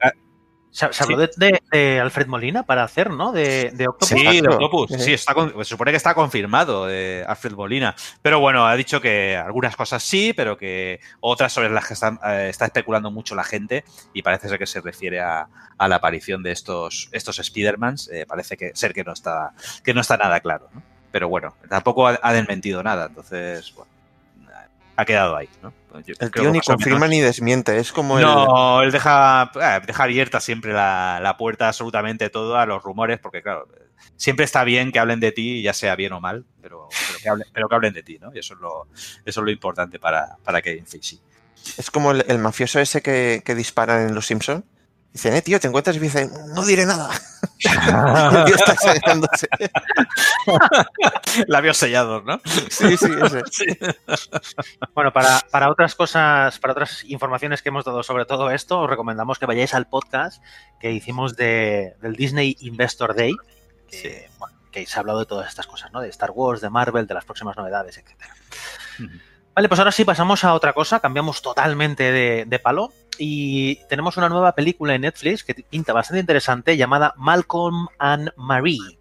[0.73, 3.31] se, se habló de, de- de Alfred Molina para hacer, ¿no?
[3.31, 4.09] De, de Octopus.
[4.09, 4.47] Sí, de.
[4.49, 4.89] Octopus.
[4.91, 4.99] Sí.
[4.99, 7.95] Sí, está con- se supone que está confirmado de Alfred Molina.
[8.21, 12.19] Pero bueno, ha dicho que algunas cosas sí, pero que otras sobre las que están,
[12.25, 15.95] eh, está especulando mucho la gente y parece ser que se refiere a, a la
[15.97, 18.09] aparición de estos, estos Spider-Mans.
[18.11, 19.51] eh, parece que ser que no está,
[19.83, 20.69] que no está nada claro.
[20.73, 20.81] ¿no?
[21.11, 23.05] Pero bueno, tampoco ha, ha desmentido nada.
[23.05, 23.91] Entonces, bueno,
[24.95, 25.49] ha quedado ahí.
[25.61, 25.73] ¿no?
[26.05, 28.25] Yo El tío ni confirma menos- ni desmiente, es como el...
[28.25, 33.19] No, él deja, eh, deja abierta siempre la, la puerta absolutamente todo a los rumores,
[33.19, 33.67] porque claro,
[34.15, 37.29] siempre está bien que hablen de ti, ya sea bien o mal, pero, pero, que,
[37.29, 38.31] hablen, pero que hablen de ti, ¿no?
[38.33, 38.87] Y eso es lo,
[39.25, 41.17] eso es lo importante para, para Kevin Feige.
[41.77, 44.65] Es como el, el mafioso ese que, que disparan en Los Simpson.
[45.13, 47.11] Dicen, eh, tío, te encuentras y dice, no diré nada.
[47.63, 49.47] el tío está exagerándose.
[51.47, 52.41] Labios sellados, ¿no?
[52.69, 53.43] Sí, sí, ese.
[54.95, 58.89] Bueno, para, para otras cosas, para otras informaciones que hemos dado sobre todo esto, os
[58.89, 60.43] recomendamos que vayáis al podcast
[60.79, 63.35] que hicimos de, del Disney Investor Day,
[63.89, 66.01] que, bueno, que se ha hablado de todas estas cosas, ¿no?
[66.01, 68.19] De Star Wars, de Marvel, de las próximas novedades, etc.
[69.55, 74.17] Vale, pues ahora sí pasamos a otra cosa, cambiamos totalmente de, de palo y tenemos
[74.17, 78.99] una nueva película en Netflix que pinta bastante interesante llamada Malcolm and Marie.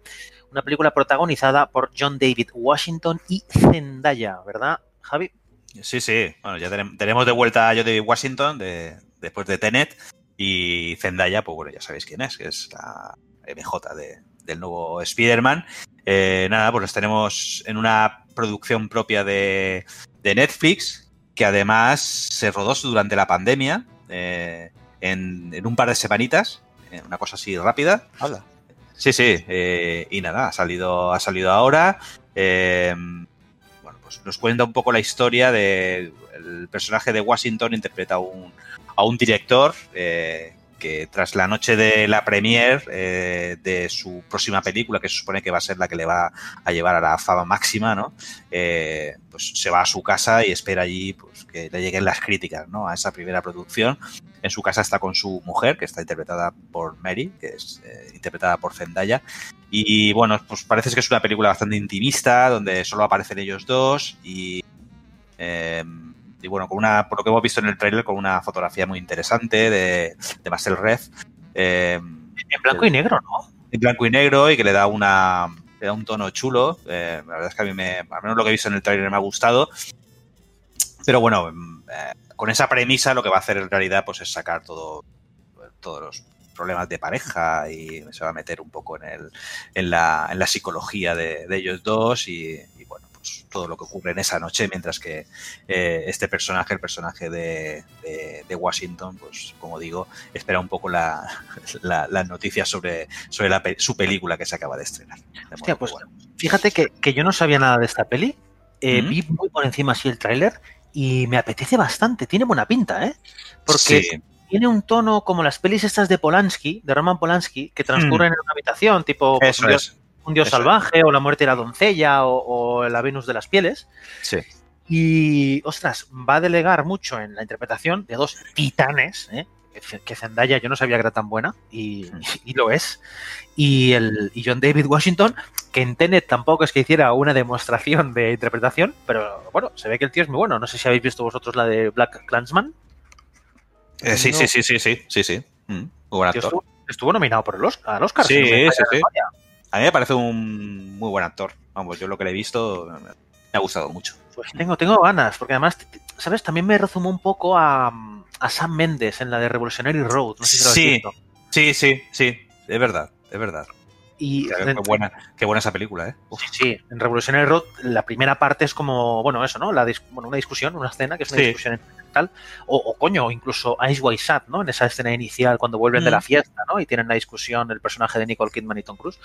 [0.51, 5.31] Una película protagonizada por John David Washington y Zendaya, ¿verdad, Javi?
[5.81, 6.35] Sí, sí.
[6.43, 9.97] Bueno, ya tenem- tenemos de vuelta a Jodie Washington de, después de Tenet
[10.37, 13.15] y Zendaya, pues bueno, ya sabéis quién es, que es la
[13.47, 15.65] MJ de- del nuevo Spider-Man.
[16.05, 19.85] Eh, nada, pues los tenemos en una producción propia de,
[20.21, 25.95] de Netflix, que además se rodó durante la pandemia, eh, en, en un par de
[25.95, 26.61] semanitas,
[26.91, 28.07] eh, una cosa así rápida.
[28.19, 28.43] Hala.
[28.95, 31.99] Sí, sí, eh, y nada, ha salido, ha salido ahora.
[32.35, 32.95] eh,
[33.81, 38.19] bueno, pues nos cuenta un poco la historia de el personaje de Washington interpreta a
[38.19, 38.53] un,
[38.95, 44.61] a un director eh, que tras la noche de la premiere eh, de su próxima
[44.61, 46.99] película, que se supone que va a ser la que le va a llevar a
[46.99, 48.13] la fama máxima, ¿no?
[48.51, 52.19] Eh, pues se va a su casa y espera allí pues, que le lleguen las
[52.19, 52.85] críticas ¿no?
[52.89, 53.97] a esa primera producción.
[54.41, 58.11] En su casa está con su mujer, que está interpretada por Mary, que es eh,
[58.13, 59.21] interpretada por Zendaya.
[59.71, 64.17] Y bueno, pues parece que es una película bastante intimista, donde solo aparecen ellos dos
[64.21, 64.61] y,
[65.37, 65.85] eh,
[66.43, 68.85] y bueno, con una, por lo que hemos visto en el tráiler, con una fotografía
[68.85, 71.07] muy interesante de, de Marcel Ref.
[71.55, 73.51] eh, En blanco y negro, ¿no?
[73.71, 75.47] en blanco y negro y que le da una
[75.79, 76.77] le da un tono chulo.
[76.85, 78.75] Eh, la verdad es que a mí me, al menos lo que he visto en
[78.75, 79.69] el trailer me ha gustado.
[81.05, 84.21] Pero bueno, mm, eh, con esa premisa lo que va a hacer en realidad pues
[84.21, 85.03] es sacar todo,
[85.79, 86.23] todos los
[86.55, 89.31] problemas de pareja y se va a meter un poco en, el,
[89.73, 93.77] en, la, en la psicología de, de ellos dos y, y, bueno, pues todo lo
[93.77, 95.25] que ocurre en esa noche mientras que
[95.67, 100.89] eh, este personaje, el personaje de, de, de, Washington, pues como digo, espera un poco
[100.89, 101.25] la,
[101.81, 105.19] la, las noticias sobre, sobre la, su película que se acaba de estrenar.
[105.19, 106.11] De Hostia, pues, bueno.
[106.37, 108.35] Fíjate que, que, yo no sabía nada de esta peli,
[108.81, 109.09] eh, ¿Mm?
[109.09, 110.59] vi muy por encima así el tráiler
[110.91, 113.15] y me apetece bastante, tiene buena pinta, ¿eh?
[113.65, 114.21] Porque sí.
[114.49, 118.33] tiene un tono como las pelis estas de Polanski, de Roman Polanski, que transcurren mm.
[118.33, 122.43] en una habitación, tipo pues, un dios, salvaje, o la muerte de la doncella, o,
[122.45, 123.87] o, la Venus de las pieles.
[124.21, 124.39] Sí.
[124.87, 129.47] Y, ostras, va a delegar mucho en la interpretación de dos titanes, ¿eh?
[130.05, 132.21] que Zendaya yo no sabía que era tan buena, y, Mm.
[132.45, 133.01] y lo es.
[133.55, 135.35] Y, el, y John David Washington,
[135.71, 139.99] que en Tenet tampoco es que hiciera una demostración de interpretación, pero bueno, se ve
[139.99, 140.59] que el tío es muy bueno.
[140.59, 142.73] No sé si habéis visto vosotros la de Black Clansman.
[144.01, 144.37] Eh, sí, no.
[144.37, 145.43] sí, sí, sí, sí, sí, sí.
[145.67, 146.43] Mm, buen actor.
[146.43, 148.25] Estuvo, estuvo, nominado por el Oscar, al Oscar.
[148.25, 149.01] Sí, si no sí, sí.
[149.73, 151.51] A mí me parece un muy buen actor.
[151.73, 154.13] Vamos, yo lo que le he visto me ha gustado mucho.
[154.35, 155.79] Pues tengo, tengo ganas, porque además,
[156.15, 156.43] ¿sabes?
[156.43, 157.91] También me rezumó un poco a,
[158.39, 160.35] a Sam Mendes en la de Revolutionary Road.
[160.37, 161.13] No sé si lo sí, visto.
[161.49, 163.65] sí, sí, sí, es verdad, es verdad.
[164.19, 166.15] Y qué, qué, buena, qué buena esa película, ¿eh?
[166.29, 166.39] Uf.
[166.39, 169.71] Sí, sí, en Revolutionary Road la primera parte es como, bueno, eso, ¿no?
[169.71, 171.45] La bueno, una discusión, una escena que es una sí.
[171.47, 171.81] discusión
[172.13, 172.31] tal,
[172.65, 174.61] o, o, coño, incluso Ice White Sat, ¿no?
[174.61, 176.05] En esa escena inicial cuando vuelven mm.
[176.05, 176.79] de la fiesta, ¿no?
[176.79, 179.19] Y tienen la discusión el personaje de Nicole Kidman y Tom Cruise.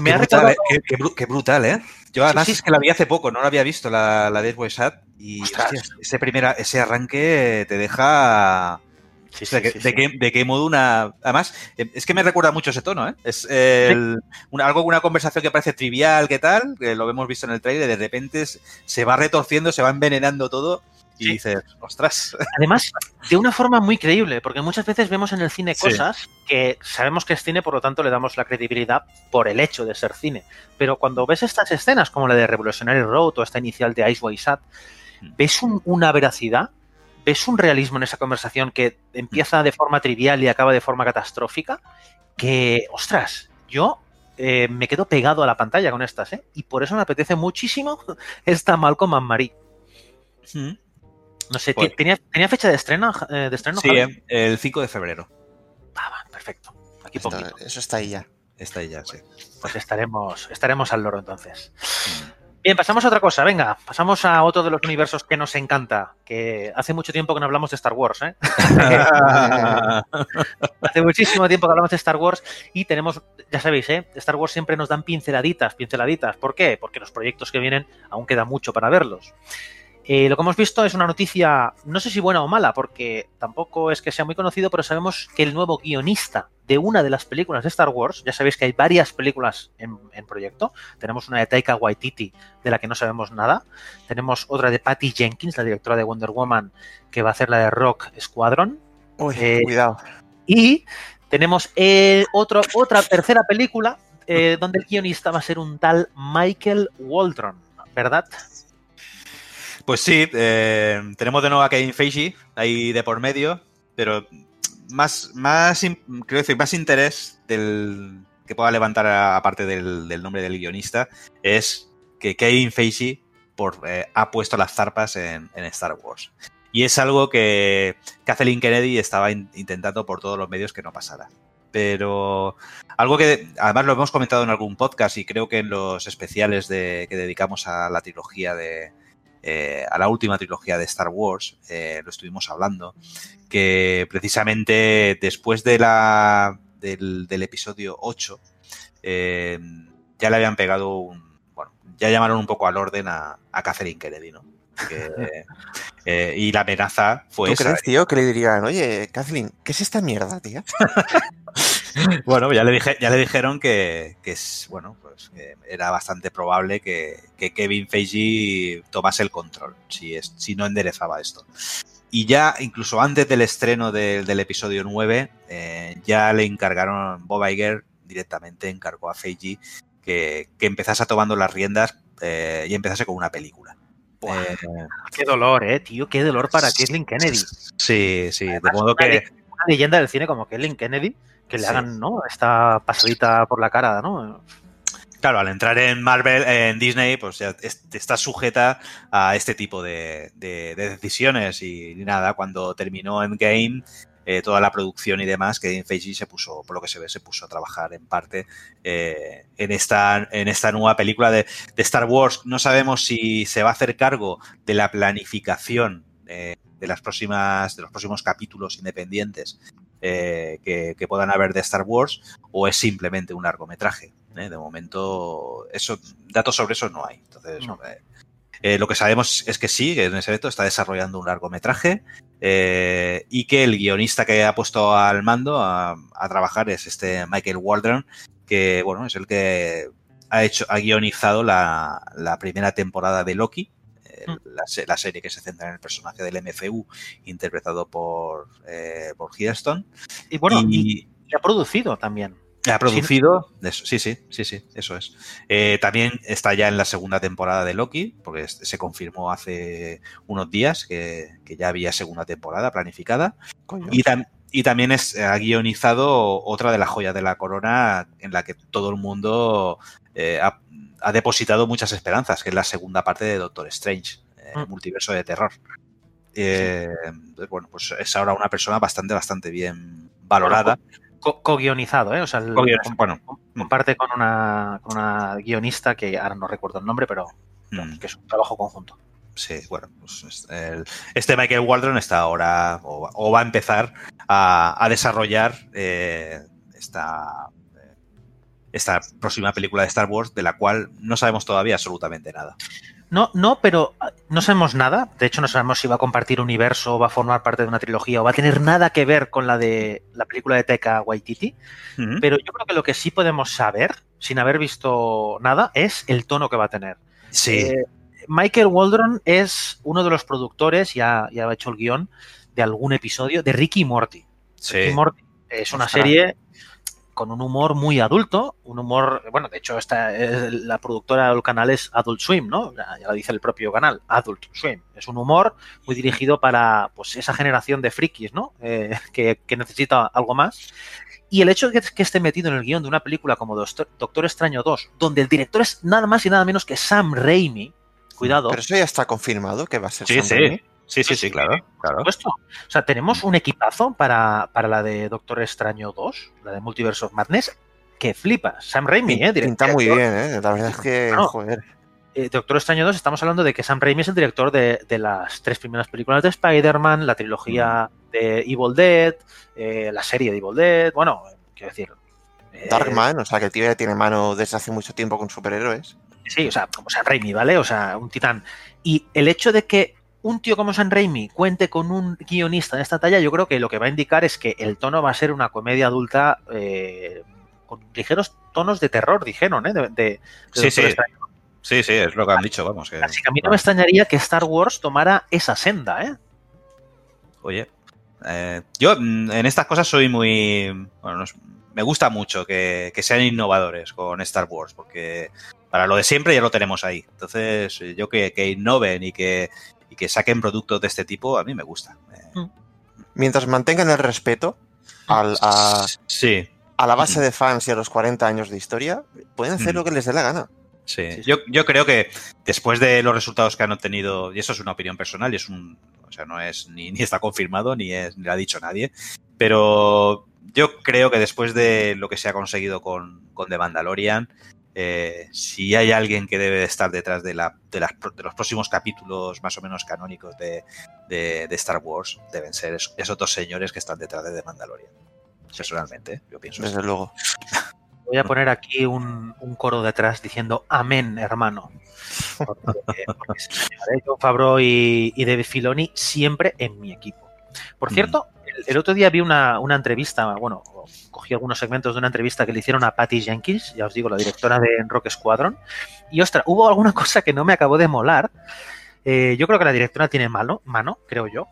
[0.00, 0.62] Me qué, ha brutal, recordado...
[0.70, 1.82] eh, qué, qué, brutal, ¿eh?
[2.12, 4.28] Yo además sí, sí, es que la vi hace poco, no la había visto la,
[4.30, 5.68] la de Ice White Sat y hostia,
[6.00, 8.80] ese, primera, ese arranque te deja
[9.34, 11.14] Sí, o sea, sí, sí, de, qué, de, qué, modo una.
[11.22, 13.14] Además, eh, es que me recuerda mucho ese tono, ¿eh?
[13.24, 14.20] Es el,
[14.50, 16.76] una, algo, una conversación que parece trivial, ¿qué tal?
[16.78, 20.48] Que lo hemos visto en el trailer, de repente se va retorciendo, se va envenenando
[20.48, 20.82] todo.
[21.18, 22.36] Y dices, ostras.
[22.58, 22.92] Además,
[23.30, 27.24] de una forma muy creíble, porque muchas veces vemos en el cine cosas que sabemos
[27.24, 30.14] que es cine, por lo tanto le damos la credibilidad por el hecho de ser
[30.14, 30.44] cine.
[30.76, 34.24] Pero cuando ves estas escenas, como la de Revolutionary Road o esta inicial de Ice
[34.24, 34.60] White Sat,
[35.36, 36.70] ves un, una veracidad
[37.24, 41.04] ves un realismo en esa conversación que empieza de forma trivial y acaba de forma
[41.04, 41.80] catastrófica,
[42.36, 43.98] que, ostras, yo
[44.36, 46.44] eh, me quedo pegado a la pantalla con estas, ¿eh?
[46.54, 47.98] Y por eso me apetece muchísimo
[48.44, 49.54] esta Malcolm and Marie.
[50.52, 50.72] ¿Mm?
[51.50, 51.74] No sé.
[51.74, 53.12] ¿tenía, ¿tenía, fecha de estreno?
[53.30, 54.22] Eh, de estreno sí, Javi?
[54.28, 55.28] el 5 de febrero.
[55.96, 56.74] Ah, perfecto.
[57.04, 57.30] Aquí Esto.
[57.58, 58.26] Eso está ahí ya.
[58.56, 59.18] Está ahí ya, sí.
[59.60, 61.72] Pues estaremos, estaremos al loro entonces.
[62.64, 66.14] Bien, pasamos a otra cosa, venga, pasamos a otro de los universos que nos encanta,
[66.24, 68.36] que hace mucho tiempo que no hablamos de Star Wars, ¿eh?
[70.80, 73.20] hace muchísimo tiempo que hablamos de Star Wars y tenemos,
[73.52, 74.08] ya sabéis, ¿eh?
[74.14, 76.38] Star Wars siempre nos dan pinceladitas, pinceladitas.
[76.38, 76.78] ¿Por qué?
[76.80, 79.34] Porque los proyectos que vienen aún queda mucho para verlos.
[80.06, 83.30] Eh, lo que hemos visto es una noticia, no sé si buena o mala, porque
[83.38, 87.08] tampoco es que sea muy conocido, pero sabemos que el nuevo guionista de una de
[87.08, 91.28] las películas de Star Wars, ya sabéis que hay varias películas en, en proyecto, tenemos
[91.28, 93.64] una de Taika Waititi, de la que no sabemos nada,
[94.06, 96.70] tenemos otra de Patty Jenkins, la directora de Wonder Woman,
[97.10, 98.78] que va a hacer la de Rock Squadron,
[99.16, 99.96] Uy, Eh, cuidado.
[100.46, 100.84] y
[101.30, 103.98] tenemos eh, otro, otra tercera película
[104.58, 107.56] donde el guionista va a ser un tal Michael Waldron,
[107.94, 108.24] ¿verdad?
[109.86, 113.60] Pues sí, eh, tenemos de nuevo a Kevin Feige ahí de por medio,
[113.94, 114.26] pero
[114.90, 115.82] más, más,
[116.26, 121.08] creo decir, más interés del que pueda levantar aparte del, nombre del guionista
[121.42, 123.22] es que Kevin Feige
[123.56, 126.32] por, eh, ha puesto las zarpas en, Star Wars.
[126.72, 130.92] Y es algo que Kathleen Kennedy estaba in- intentando por todos los medios que no
[130.92, 131.28] pasara.
[131.70, 132.56] Pero
[132.96, 136.68] algo que además lo hemos comentado en algún podcast y creo que en los especiales
[136.68, 138.92] de, que dedicamos a la trilogía de,
[139.46, 142.94] eh, a la última trilogía de Star Wars, eh, lo estuvimos hablando,
[143.50, 148.40] que precisamente después de la, del, del episodio 8,
[149.02, 149.58] eh,
[150.18, 151.22] ya le habían pegado un...
[151.54, 154.46] Bueno, ya llamaron un poco al orden a, a Catherine Kennedy, ¿no?
[154.88, 155.12] Que,
[156.06, 157.64] eh, y la amenaza fue ¿Tú esa.
[157.64, 160.64] crees, tío, que le dirían, oye, Kathleen, ¿qué es esta mierda, tía?
[162.24, 166.30] Bueno, ya le, dije, ya le dijeron que, que es, bueno, pues que era bastante
[166.30, 171.46] probable que, que Kevin Feige tomase el control, si, es, si no enderezaba esto.
[172.10, 177.44] Y ya, incluso antes del estreno del- del episodio 9, eh, ya le encargaron, Bob
[177.48, 179.58] Iger directamente encargó a Feige
[180.02, 183.76] que, que empezase tomando las riendas eh, y empezase con una película.
[184.20, 184.42] Buah.
[184.42, 184.56] Eh,
[185.14, 187.38] Qué dolor, eh, tío, qué dolor para Kathleen Kennedy.
[187.76, 189.24] sí, sí, de modo una que...
[189.50, 191.16] Una leyenda del cine como Kathleen Kennedy,
[191.48, 191.68] que le Sí.
[191.70, 192.20] hagan, ¿no?
[192.28, 194.42] Esta pasadita por la cara, ¿no?
[195.20, 198.80] Claro, al entrar en Marvel, en Disney, pues ya es- está sujeta
[199.10, 203.82] a este tipo de, de- de decisiones y nada, cuando terminó Endgame,
[204.26, 207.08] eh, toda la producción y demás, Kevin Feige se puso, por lo que se ve,
[207.08, 208.46] se puso a trabajar en parte
[208.82, 212.40] eh, en, esta, en esta nueva película de, de Star Wars.
[212.44, 217.76] No sabemos si se va a hacer cargo de la planificación eh, de las próximas,
[217.76, 219.58] de los próximos capítulos independientes
[220.06, 222.20] eh, que, que puedan haber de Star Wars
[222.52, 224.12] o es simplemente un largometraje.
[224.36, 224.50] ¿eh?
[224.50, 227.16] De momento, eso, datos sobre eso no hay.
[227.24, 227.78] Entonces, No.
[228.62, 232.02] eh, lo que sabemos es que sí, que en ese evento está desarrollando un largometraje
[232.40, 237.26] eh, y que el guionista que ha puesto al mando a, a trabajar es este
[237.26, 238.06] Michael Waldron,
[238.46, 239.88] que bueno, es el que
[240.28, 243.70] ha hecho, ha guionizado la, la primera temporada de Loki.
[244.44, 246.86] La, se- la serie que se centra en el personaje del MCU,
[247.24, 249.86] interpretado por, eh, por Hiddleston.
[250.30, 252.36] Y bueno, y, ha producido también.
[252.70, 255.16] ha producido, eso, sí, sí, sí, sí, eso es.
[255.48, 260.50] Eh, también está ya en la segunda temporada de Loki, porque se confirmó hace unos
[260.50, 263.36] días que, que ya había segunda temporada planificada.
[263.66, 263.88] Coño.
[263.90, 268.30] Y, tam- y también es, ha guionizado otra de las joyas de la corona en
[268.32, 269.78] la que todo el mundo
[270.14, 270.60] eh, ha,
[271.04, 274.70] ha depositado muchas esperanzas, que es la segunda parte de Doctor Strange, eh, Mm.
[274.70, 275.52] multiverso de terror.
[276.34, 280.78] Eh, entonces, bueno, pues es ahora una persona bastante, bastante bien valorada.
[281.20, 282.20] Co- Co-guionizado, ¿eh?
[282.22, 282.52] O sea, el-
[282.96, 283.18] bueno,
[283.56, 287.26] comparte con una, con una guionista que ahora no recuerdo el nombre, pero
[287.70, 287.98] mm.
[287.98, 288.98] que es un trabajo conjunto.
[289.36, 293.42] Sí, bueno, pues es- el- este Michael Waldron está ahora o, va- o va a
[293.42, 293.94] empezar
[294.28, 296.40] a, a desarrollar eh,
[296.76, 297.48] esta,
[298.74, 302.56] esta próxima película de Star Wars de la cual no sabemos todavía absolutamente nada.
[303.10, 305.10] No, no, pero ah, no sabemos nada.
[305.18, 307.78] De hecho, no sabemos si va a compartir universo, va a formar parte de una
[307.78, 311.00] trilogía o va a tener nada que ver con la de la película de Taika
[311.02, 311.54] Waititi.
[311.98, 312.18] Ujú.
[312.20, 316.26] Pero yo creo que lo que sí podemos saber, sin haber visto nada, es el
[316.26, 316.96] tono que va a tener.
[317.30, 317.84] Sí, Eh,
[318.26, 322.08] Michael Waldron es uno de los productores, ya, ya ha hecho el guion,
[322.56, 324.24] de algún episodio de Ricky Morty.
[324.56, 324.76] sí.
[324.78, 326.02] Ricky Morty es una Ostras.
[326.02, 326.36] serie
[327.14, 331.42] con un humor muy adulto, un humor, bueno, de hecho esta es la productora del
[331.42, 332.74] canal es Adult Swim, ¿no?
[332.74, 334.82] Ya, ya lo dice el propio canal, Adult Swim.
[334.94, 335.54] Es un humor
[335.86, 338.52] muy dirigido para pues esa generación de frikis, ¿no?
[338.60, 340.72] Eh, que, que necesita algo más.
[341.30, 343.56] Y el hecho de que, que esté metido en el guion de una película como
[343.56, 347.14] Doctor, Doctor Extraño 2, donde el director es nada más y nada menos que Sam
[347.14, 347.72] Raimi,
[348.14, 350.34] cuidado, Pero eso ya está confirmado que va a ser Sí, Sam sí.
[350.34, 350.62] Raimi.
[350.86, 351.98] Sí, sí, sí, claro, claro.
[351.98, 352.28] supuesto.
[352.30, 357.04] O sea, tenemos un equipazo para, para la de Doctor Extraño 2, la de Multiverse
[357.06, 357.56] of Madness,
[357.98, 358.56] que flipa.
[358.60, 359.32] Sam Raimi, ¿eh?
[359.32, 360.12] Pinta muy director.
[360.12, 360.40] bien, ¿eh?
[360.42, 361.26] La verdad es que, No.
[361.28, 361.62] joder.
[362.14, 364.98] eh, Doctor Extraño 2 estamos hablando de que Sam Raimi es el director de, de
[364.98, 369.14] las tres primeras películas de Spider-Man, la trilogía de Evil Dead,
[369.56, 371.22] eh, la serie de Evil Dead, bueno,
[371.56, 371.90] quiero decir...
[372.52, 375.30] eh, Darkman, o sea que el tío ya tiene mano desde hace mucho tiempo con
[375.30, 375.96] superhéroes.
[376.26, 377.58] Sí, o sea, como Sam Raimi, ¿vale?
[377.58, 378.44] O sea, un titán.
[378.82, 379.94] Y el hecho de que
[380.24, 383.60] un tío como Sam Raimi cuente con un guionista de esta talla, yo creo que
[383.60, 386.38] lo que va a indicar es que el tono va a ser una comedia adulta
[386.50, 387.22] eh,
[387.66, 389.72] con ligeros tonos de terror, dijeron, ¿eh?
[389.90, 390.20] De,
[390.52, 390.82] Sí, sí.
[391.60, 392.90] Sí, sí, es lo que han dicho, vamos.
[392.90, 396.14] Que, Así que a mí no me extrañaría que Star Wars tomara esa senda, ¿eh?
[397.42, 397.70] Oye,
[398.26, 400.68] eh, yo mm, en estas cosas soy muy...
[401.02, 401.34] Bueno, no es-
[401.74, 405.30] me gusta mucho que, que sean innovadores con Star Wars, porque
[405.70, 407.04] para lo de siempre ya lo tenemos ahí.
[407.10, 409.50] Entonces, yo que, que innoven y que,
[409.94, 411.96] y que saquen productos de este tipo, a mí me gusta.
[412.12, 412.46] Eh,
[413.14, 414.56] Mientras mantengan el respeto
[415.06, 419.02] al- a, Sí, a la base de fans y a los 40 años de historia,
[419.36, 419.76] pueden hacer Mm.
[419.76, 420.48] lo que les dé la gana.
[420.84, 422.10] Sí, yo, yo creo que
[422.44, 425.48] después de los resultados que han obtenido, y eso es una opinión personal, y es
[425.48, 428.58] un, o sea, no es ni, ni está confirmado, ni, es, ni lo ha dicho
[428.60, 428.90] nadie,
[429.38, 434.28] pero yo creo que después de lo que se ha conseguido con, con The Mandalorian,
[434.74, 438.34] eh, si hay alguien que debe de estar detrás de, la, de, las, de los
[438.34, 440.64] próximos capítulos más o menos canónicos de,
[441.08, 444.42] de, de Star Wars, deben ser esos, esos dos señores que están detrás de The
[444.44, 444.90] Mandalorian.
[445.56, 446.86] Personalmente, yo pienso Desde así.
[446.86, 447.12] luego.
[448.06, 451.70] Voy a poner aquí un, un coro detrás diciendo amén, hermano.
[452.38, 453.40] Porque, porque
[454.20, 457.30] Favreau y, y Dave Filoni siempre en mi equipo.
[457.78, 457.94] Por Mm.
[457.94, 458.26] cierto,
[458.66, 460.62] el otro día vi una, una entrevista, bueno,
[461.10, 464.08] cogí algunos segmentos de una entrevista que le hicieron a Patty Jenkins, ya os digo,
[464.08, 465.58] la directora de Rock Squadron,
[466.10, 468.30] y ostras, hubo alguna cosa que no me acabó de molar.
[469.04, 471.46] Eh, yo creo que la directora tiene mano, mano, creo yo.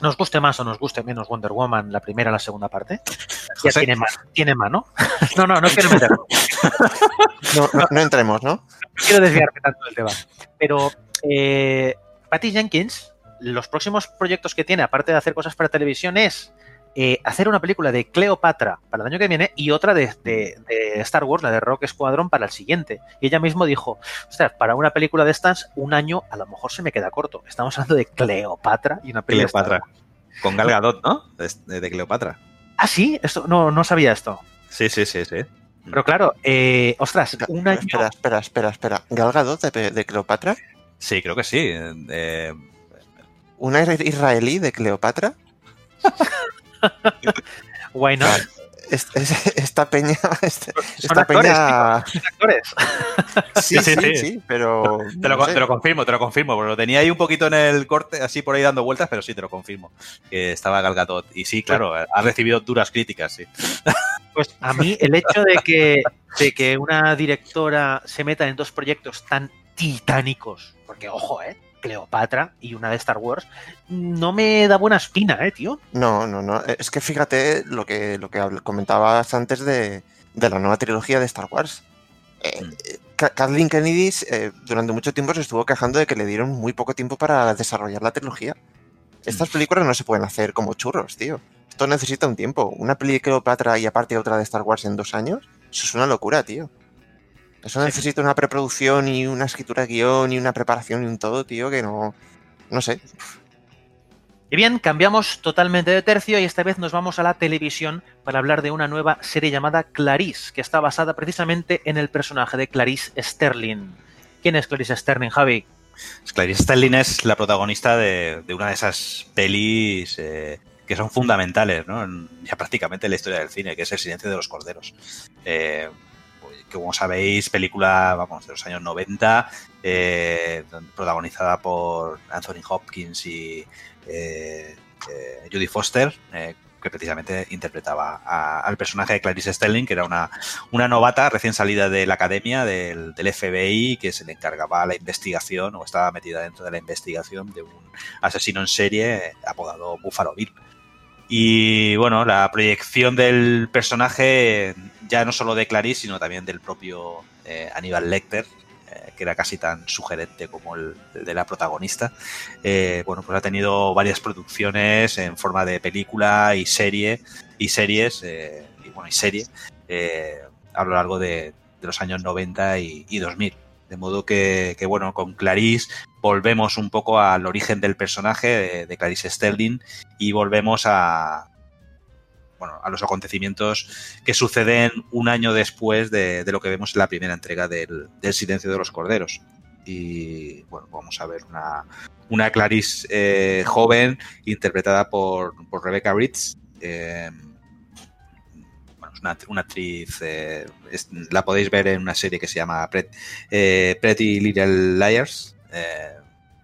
[0.00, 3.00] Nos guste más o nos guste menos Wonder Woman, la primera o la segunda parte.
[3.62, 4.12] Ya tiene mano.
[4.32, 4.86] ¿Tiene mano?
[5.36, 6.26] No, no, no quiero meterlo.
[7.56, 8.54] No, no- no entremos, ¿no?
[8.54, 8.62] No
[8.94, 10.10] quiero desviarme tanto del tema.
[10.58, 10.90] Pero
[11.22, 11.94] eh,
[12.30, 13.11] Patty Jenkins,
[13.42, 16.52] los próximos proyectos que tiene, aparte de hacer cosas para televisión, es
[16.94, 20.56] eh, hacer una película de Cleopatra para el año que viene y otra de, de-
[20.68, 23.00] de Star Wars, la de Rock Squadron, para el siguiente.
[23.20, 26.70] Y ella mismo dijo, ostras, para una película de estas, un año a lo mejor
[26.70, 27.42] se me queda corto.
[27.48, 29.86] Estamos hablando de Cleopatra y una película de Star Cleopatra.
[29.90, 30.42] Wars.
[30.42, 31.24] Con Gal Gadot, ¿no?
[31.36, 32.38] De, de Cleopatra.
[32.76, 34.40] Ah, sí, esto, no, no sabía esto.
[34.68, 35.36] Sí, sí, sí, sí.
[35.84, 37.80] Pero claro, eh, ostras, un año...
[37.80, 39.02] Espera, espera, espera, espera.
[39.10, 40.56] ¿Gal Gadot de, de Cleopatra?
[40.98, 41.70] Sí, creo que sí.
[42.10, 42.52] Eh,
[43.62, 45.34] ¿Una israelí de Cleopatra?
[47.94, 48.40] Why not?
[48.90, 50.18] Es- es- esta peña.
[50.42, 50.72] esta
[51.20, 51.94] actores, peña.
[51.98, 52.62] Actores.
[53.62, 54.16] Sí, Sí, sí, sí.
[54.16, 54.98] sí, pero.
[55.20, 55.54] te, lo, no sé.
[55.54, 56.56] te lo confirmo, te lo confirmo.
[56.56, 59.22] Porque lo tenía ahí un poquito en el corte, así por ahí dando vueltas, pero
[59.22, 59.92] sí, te lo confirmo.
[60.28, 61.26] Que estaba Gal Gadot.
[61.32, 63.44] Y sí, claro, ha recibido duras críticas, sí.
[64.34, 66.02] Pues a mí el hecho de que,
[66.40, 72.54] de que una directora se meta en dos proyectos tan titánicos, porque ojo, eh, Cleopatra
[72.62, 73.46] y una de Star Wars,
[73.90, 75.78] no me da buena espina, eh, tío.
[75.92, 76.62] No, no, no.
[76.78, 80.02] Es que fíjate lo que, lo que comentabas antes de,
[80.32, 81.82] de la nueva trilogía de Star Wars.
[82.40, 82.72] Eh, Mm.
[83.16, 86.72] Ka- Kathleen Kennedy eh, durante mucho tiempo se estuvo quejando de que le dieron muy
[86.72, 88.56] poco tiempo para desarrollar la trilogía.
[89.24, 89.52] Estas Mm.
[89.52, 91.40] películas no se pueden hacer como churros, tío.
[91.68, 92.74] Esto necesita un tiempo.
[92.76, 95.94] Una peli de Cleopatra y aparte otra de Star Wars en dos años, eso es
[95.94, 96.68] una locura, tío.
[97.62, 101.44] Eso necesita una preproducción y una escritura de guion y una preparación y un todo,
[101.44, 102.14] tío, que no...
[102.70, 103.00] No sé.
[104.50, 108.38] Y bien, cambiamos totalmente de tercio y esta vez nos vamos a la televisión para
[108.38, 112.68] hablar de una nueva serie llamada Clarice, que está basada precisamente en el personaje de
[112.68, 113.92] Clarice Sterling.
[114.42, 115.64] ¿Quién es Clarice Sterling, Javi?
[116.34, 121.86] Clarice Sterling es la protagonista de, de una de esas pelis eh, que son fundamentales,
[121.86, 122.02] ¿no?
[122.02, 124.94] En- ya prácticamente en la historia del cine, que es El silencio de los corderos.
[125.44, 125.88] Eh,
[126.72, 129.50] que como sabéis, película, vamos, de los años 90,
[129.82, 130.64] eh,
[130.96, 133.66] protagonizada por Anthony Hopkins y
[134.06, 134.74] eh,
[135.10, 138.16] eh, Judy Foster, eh, que precisamente interpretaba
[138.60, 140.30] al personaje de Clarice Sterling, que era una,
[140.72, 144.96] una novata recién salida de la academia del, del FBI, que se le encargaba la
[144.96, 147.72] investigación o estaba metida dentro de la investigación de un
[148.20, 150.52] asesino en serie apodado Buffalo Bill.
[151.28, 154.74] Y bueno, la proyección del personaje,
[155.12, 158.46] ya no solo de Clarice, sino también del propio eh, Aníbal Lecter,
[158.90, 162.14] eh, que era casi tan sugerente como el, de la protagonista.
[162.64, 167.20] Eh, bueno, pues ha tenido varias producciones en forma de película y serie
[167.58, 169.44] y series, eh, y bueno, y serie,
[170.72, 171.52] a lo largo de,
[171.82, 173.54] los años 90 y, y 2000.
[173.90, 175.92] De modo que, que, bueno, con Clarice
[176.22, 179.80] volvemos un poco al origen del personaje de, de Clarice Sterling
[180.18, 181.51] y volvemos a,
[182.62, 183.88] bueno, a los acontecimientos
[184.24, 188.70] que suceden un año después de, lo que vemos en la primera entrega del, Silencio
[188.70, 189.40] de los Corderos.
[189.84, 191.40] y bueno, vamos a ver
[192.28, 196.54] una, Clarice eh, joven interpretada por, Rebecca Ritz.
[196.80, 197.32] Eh,
[199.00, 200.64] bueno, es una, actriz, eh,
[201.32, 203.10] la podéis ver en una serie que se llama Pret-
[204.00, 205.56] Pretty Little Liars,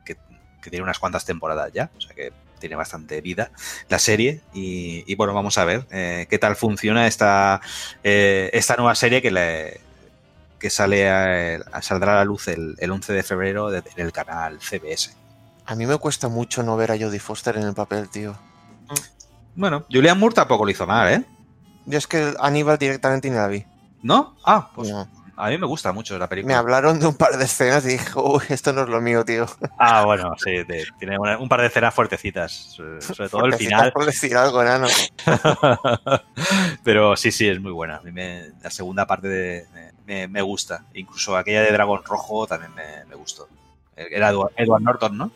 [0.05, 0.17] que,
[0.63, 3.51] que tiene unas cuantas temporadas ya, o sea que tiene bastante vida
[3.89, 4.41] la serie.
[4.53, 7.61] Y, y bueno, vamos a ver eh, qué tal funciona esta,
[8.05, 9.81] eh, esta nueva serie que le,
[10.59, 14.13] que sale a- saldrá a la luz el, el 11 de febrero de- en el
[14.13, 15.15] canal CBS.
[15.67, 18.37] A mí me cuesta mucho no ver a Jodie Foster en el papel, tío.
[19.55, 21.25] Bueno, Julian Moore tampoco lo hizo mal, ¿eh?
[21.87, 23.65] Yo es que Aníbal directamente ni la vi.
[24.03, 24.37] ¿No?
[24.45, 25.09] Ah, pues No.
[25.39, 26.59] A mí me gusta mucho la Me película.
[26.59, 29.47] hablaron de un par de escenas y dije, uy, esto no es lo mío, tío.
[29.79, 30.53] Ah, bueno, sí,
[30.99, 33.93] tiene una- un par de escenas fuertecitas, sobre todo el final.
[33.93, 34.87] Por decir algo, nano.
[36.85, 37.97] Pero sí, sí, es muy buena.
[37.97, 39.67] A mí me- la segunda parte de-
[40.07, 40.85] me, me gusta.
[40.95, 43.49] Incluso aquella de Dragón Rojo también me, me gustó.
[43.97, 45.31] Era Edward, Edward Norton, ¿no?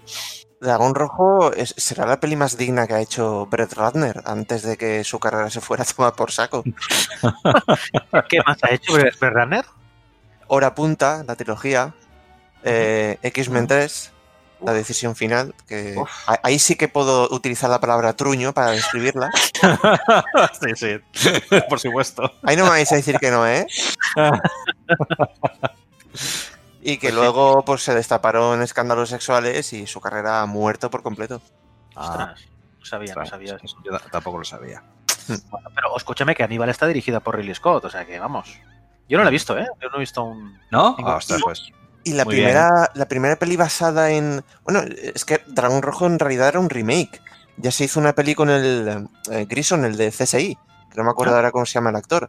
[0.60, 4.76] Dragón Rojo es- será la peli más digna que ha hecho Brett Ratner antes de
[4.76, 6.62] que su carrera se fuera a tomar por saco.
[8.28, 9.64] ¿Qué más ha hecho Brett Runner?
[10.54, 11.94] Hora Punta, la trilogía.
[12.62, 14.12] eh, X-Men 3,
[14.60, 15.54] la decisión final.
[15.66, 16.10] Que Uf.
[16.42, 19.30] ahí sí que puedo utilizar la palabra truño para describirla.
[20.60, 21.30] sí, sí,
[21.70, 22.30] por supuesto.
[22.42, 23.66] Ahí no me vais a decir que no, ¿eh?
[26.84, 31.02] Y que Pues luego pues, se destaparon escándalos sexuales y su carrera ha muerto por
[31.02, 31.40] completo.
[31.94, 32.40] Ah, Ostras,
[32.80, 33.76] no sabía, no sabía eso.
[33.84, 34.82] Yo ta- tampoco lo sabía.
[35.48, 38.58] Bueno, pero escúchame que Aníbal está dirigida por Ridley Scott, o sea que vamos.
[39.08, 39.66] Yo no la he visto, ¿eh?
[39.80, 40.58] Yo no he visto un...
[40.70, 40.96] ¿No?
[41.04, 41.70] Ah, ostras, pues.
[42.04, 44.42] Y la Muy primera, la primera peli basada en.
[44.64, 47.20] Bueno, es que Dragón Rojo en realidad era un remake.
[47.58, 50.56] Ya se hizo una peli con el eh, Grison, el de CSI,
[50.90, 51.36] que no me acuerdo Ah.
[51.36, 52.28] ahora cómo se llama el actor.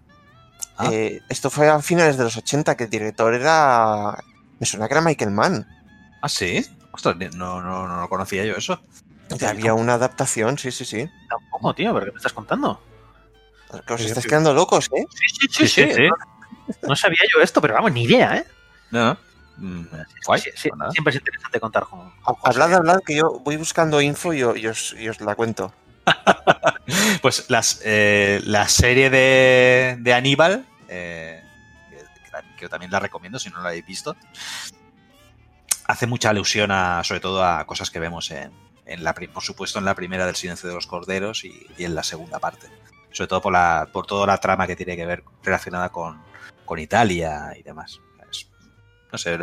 [0.78, 0.90] Ah.
[0.92, 4.16] Eh, esto fue a finales de los 80, que el director era.
[4.60, 5.68] Me suena que era Michael Mann.
[6.22, 6.64] Ah, sí.
[6.92, 8.80] Ostras, no, no, no lo conocía yo eso.
[9.40, 11.10] Que había una adaptación, sí, sí, sí.
[11.30, 12.80] Tampoco, tío, ¿pero qué me estás contando?
[13.88, 14.30] Que os Sí, estáis sí.
[14.30, 15.06] quedando locos, ¿eh?
[15.50, 16.16] Sí, sí, No,
[16.82, 18.46] no sabía yo esto, pero vamos, ni idea, ¿eh?
[18.92, 19.18] No.
[19.58, 19.86] Mm,
[20.26, 20.42] guay.
[20.42, 20.92] Sí, sí, nada.
[20.92, 22.12] siempre es interesante contar con...
[22.22, 22.36] con.
[22.44, 25.74] Hablad, hablad, que yo voy buscando info y, os, y os la cuento.
[27.22, 31.42] Pues las, eh, la serie de, de Aníbal, eh,
[31.90, 34.18] que, que también la recomiendo si no la habéis visto,
[35.86, 38.52] hace mucha alusión a, sobre todo a cosas que vemos en,
[38.86, 41.96] en la, por supuesto, en la primera del Silencio de los Corderos y, y en
[41.96, 42.68] la segunda parte.
[43.12, 46.22] Sobre todo por, la, por toda la trama que tiene que ver relacionada con,
[46.66, 48.00] con Italia y demás.
[48.32, 48.48] Es-
[49.12, 49.38] no sé,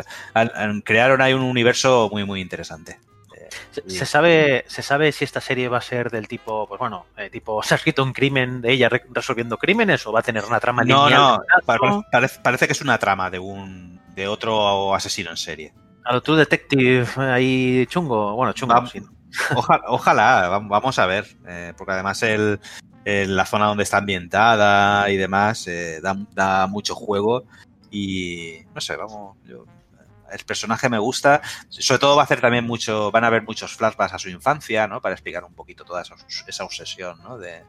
[0.83, 2.99] crearon ahí un universo muy, muy interesante.
[3.37, 6.79] Eh, Se, se sabe, ¿Se sabe si esta serie va a ser del tipo, pues
[6.79, 10.19] bueno, eh, tipo, ¿se ha escrito un crimen de ella re- resolviendo crímenes o va
[10.19, 11.21] a tener una trama No, lineal?
[11.21, 11.79] no, pare-
[12.11, 15.73] parece, parece que es una trama de un de otro asesino en serie.
[16.03, 19.01] A lo True Detective eh, ahí chungo, bueno, chungo, sí.
[19.55, 22.59] Ojalá, ojalá, vam- vamos a ver, eh, porque además el,
[23.05, 27.43] el- la zona donde está ambientada y demás eh, da, da mucho juego
[27.89, 29.65] y no sé, vamos, yo,
[30.31, 33.75] el personaje me gusta, sobre todo va a hacer también mucho, van a haber muchos
[33.75, 35.01] flashbacks a su infancia, ¿no?
[35.01, 36.15] Para explicar un poquito toda esa,
[36.47, 37.37] esa obsesión, ¿no?
[37.37, 37.63] De,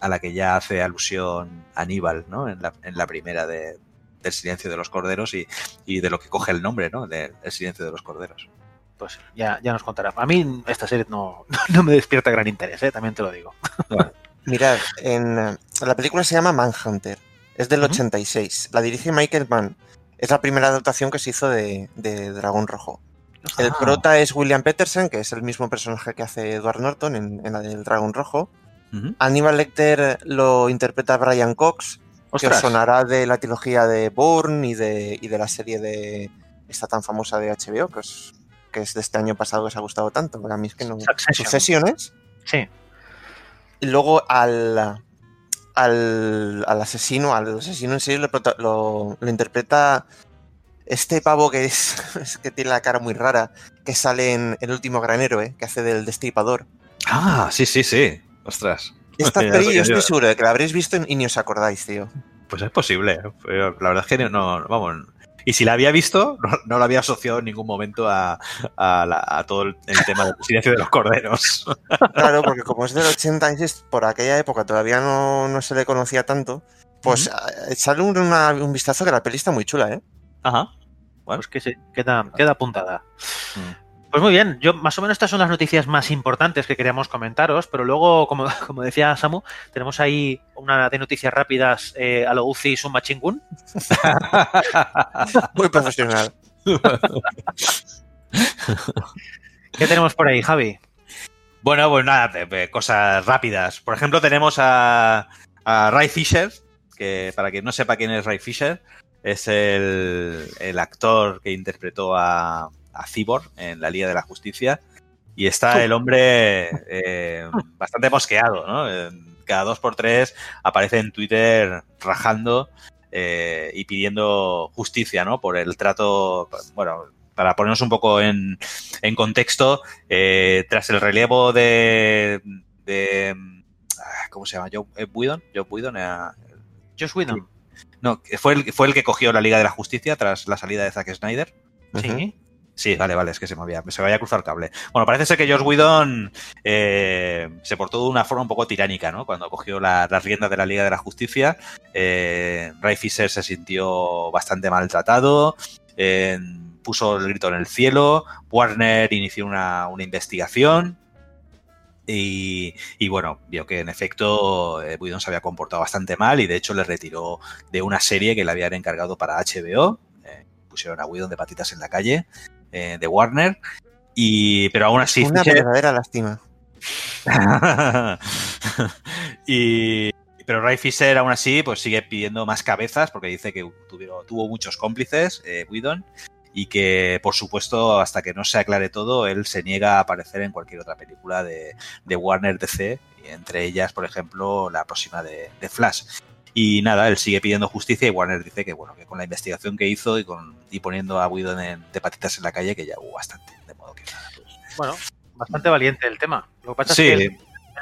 [0.00, 2.48] a la que ya hace alusión Aníbal, ¿no?
[2.50, 3.78] En la, en la primera de,
[4.20, 5.46] del Silencio de los Corderos y,
[5.86, 7.06] y de lo que coge el nombre, ¿no?
[7.06, 8.50] De El Silencio de los Corderos.
[8.98, 10.12] Pues ya, ya nos contará.
[10.16, 12.92] A mí esta serie no, no me despierta gran interés, ¿eh?
[12.92, 13.54] también te lo digo.
[14.46, 17.18] Mirad, en, la película se llama Manhunter.
[17.56, 17.92] Es del Ujú.
[17.92, 18.70] 86.
[18.72, 19.76] La dirige Michael Mann.
[20.18, 23.00] Es la primera adaptación que se hizo de, de Dragón Rojo.
[23.58, 23.76] El Ah.
[23.78, 27.52] prota es William Peterson, que es el mismo personaje que hace Edward Norton en, en
[27.52, 28.50] la del Dragón Rojo.
[28.92, 29.14] Ujú.
[29.18, 32.00] Aníbal Lecter lo interpreta Brian Cox,
[32.38, 36.30] que os sonará de la trilogía de Bourne y de, y de la serie de
[36.68, 38.34] esta tan famosa de HBO, que, os-
[38.72, 40.40] que es de este año pasado que os ha gustado tanto.
[40.50, 40.98] A mí es que no.
[41.00, 41.34] Succession.
[41.46, 42.12] Sucesiones.
[42.44, 42.68] Sí.
[43.80, 45.02] Y luego al,
[45.74, 50.06] al, al asesino, al asesino en serio lo, prota- lo- lo interpreta
[50.86, 53.52] este pavo que es, que tiene la cara muy rara,
[53.84, 56.66] que sale en El último gran héroe, que hace del destripador.
[57.06, 58.20] Ah, sí, sí, sí.
[58.44, 58.94] Ostras.
[59.18, 62.08] Esta peli yo estoy seguro de que la habréis visto y ni os acordáis, tío.
[62.48, 63.20] Pues es posible.
[63.44, 65.06] pero La verdad es que no- vamos.
[65.46, 68.38] Y si la había visto, no, no la había asociado en ningún momento a,
[68.76, 71.64] a la- a todo el, el tema del silencio de los corderos.
[72.14, 76.26] Claro, porque como es del 86, por aquella época todavía no, no se le conocía
[76.26, 76.62] tanto,
[77.02, 77.30] pues
[77.70, 80.02] echarle un, una- un vistazo que la peli está muy chula, ¿eh?
[80.42, 80.68] Ajá.
[81.24, 83.02] Pues que sí, queda, queda apuntada.
[83.56, 83.85] Mm.
[84.16, 87.06] Pues muy bien, yo más o menos estas son las noticias más importantes que queríamos
[87.06, 89.42] comentaros, pero luego, como, como decía Samu,
[89.74, 93.42] tenemos ahí una de noticias rápidas eh, a lo Uzi y su Machingun.
[95.54, 96.32] Muy profesional.
[99.72, 100.78] ¿Qué tenemos por ahí, Javi?
[101.60, 102.32] Bueno, pues nada,
[102.70, 103.82] cosas rápidas.
[103.82, 105.28] Por ejemplo, tenemos a,
[105.62, 106.50] a Ray Fisher,
[106.96, 108.82] que para quien no sepa quién es Ray Fisher,
[109.22, 114.80] es el, el actor que interpretó a, a Cyborg en la Liga de la Justicia.
[115.34, 119.10] Y está el hombre eh, bastante mosqueado, ¿no?
[119.44, 120.34] Cada dos por tres
[120.64, 122.70] aparece en Twitter rajando
[123.12, 125.40] eh, y pidiendo justicia, ¿no?
[125.40, 128.58] Por el trato, bueno, para ponernos un poco en,
[129.02, 132.40] en contexto, eh, tras el relevo de,
[132.86, 133.36] de
[134.00, 134.70] ah, ¿cómo se llama?
[134.72, 136.30] Joe Whedon, Joe Whedon, eh,
[136.98, 137.46] Josh Whedon.
[138.00, 140.82] No, fue el, fue el que cogió la Liga de la Justicia tras la salida
[140.82, 141.54] de Zack Snyder.
[142.00, 142.34] Sí.
[142.78, 144.70] Sí, vale, vale, es que se me había, se me había cruzado el cable.
[144.92, 146.30] Bueno, parece ser que Josh Whedon
[146.62, 149.24] eh, se portó de una forma un poco tiránica, ¿no?
[149.24, 151.56] Cuando cogió la- las riendas de la Liga de la Justicia,
[151.94, 155.56] eh, Ray Fisher se sintió bastante maltratado,
[155.96, 156.38] eh,
[156.82, 160.98] puso el grito en el cielo, Warner inició una, una investigación
[162.06, 166.56] y, y bueno, vio que en efecto eh, se había comportado bastante mal y de
[166.56, 167.40] hecho le retiró
[167.72, 169.98] de una serie que le habían encargado para HBO.
[170.68, 172.26] pusieron a Whedon de patitas en la calle
[172.72, 173.58] eh, de Warner.
[174.14, 176.40] Y, pero aún así, Una Fisher- verdadera lástima.
[179.46, 180.10] y,
[180.44, 184.48] pero Ray Fisher aún así pues sigue pidiendo más cabezas porque dice que tuvieron, tuvo
[184.48, 186.04] muchos cómplices, eh, Whedon,
[186.54, 190.42] y que por supuesto hasta que no se aclare todo, él se niega a aparecer
[190.42, 195.50] en cualquier otra película de, de Warner DC, entre ellas, por ejemplo, la próxima de,
[195.60, 196.04] de Flash.
[196.58, 199.76] Y nada, él sigue pidiendo justicia y Warner dice que bueno, que con la investigación
[199.76, 202.94] que hizo y, con, y poniendo a en- de patitas en la calle, que ya
[202.98, 203.52] hubo bastante.
[203.66, 204.94] De modo que nada, pues, Bueno,
[205.34, 206.48] bastante valiente el tema.
[206.64, 207.08] Lo que pasa Sí.
[207.08, 207.32] es que el,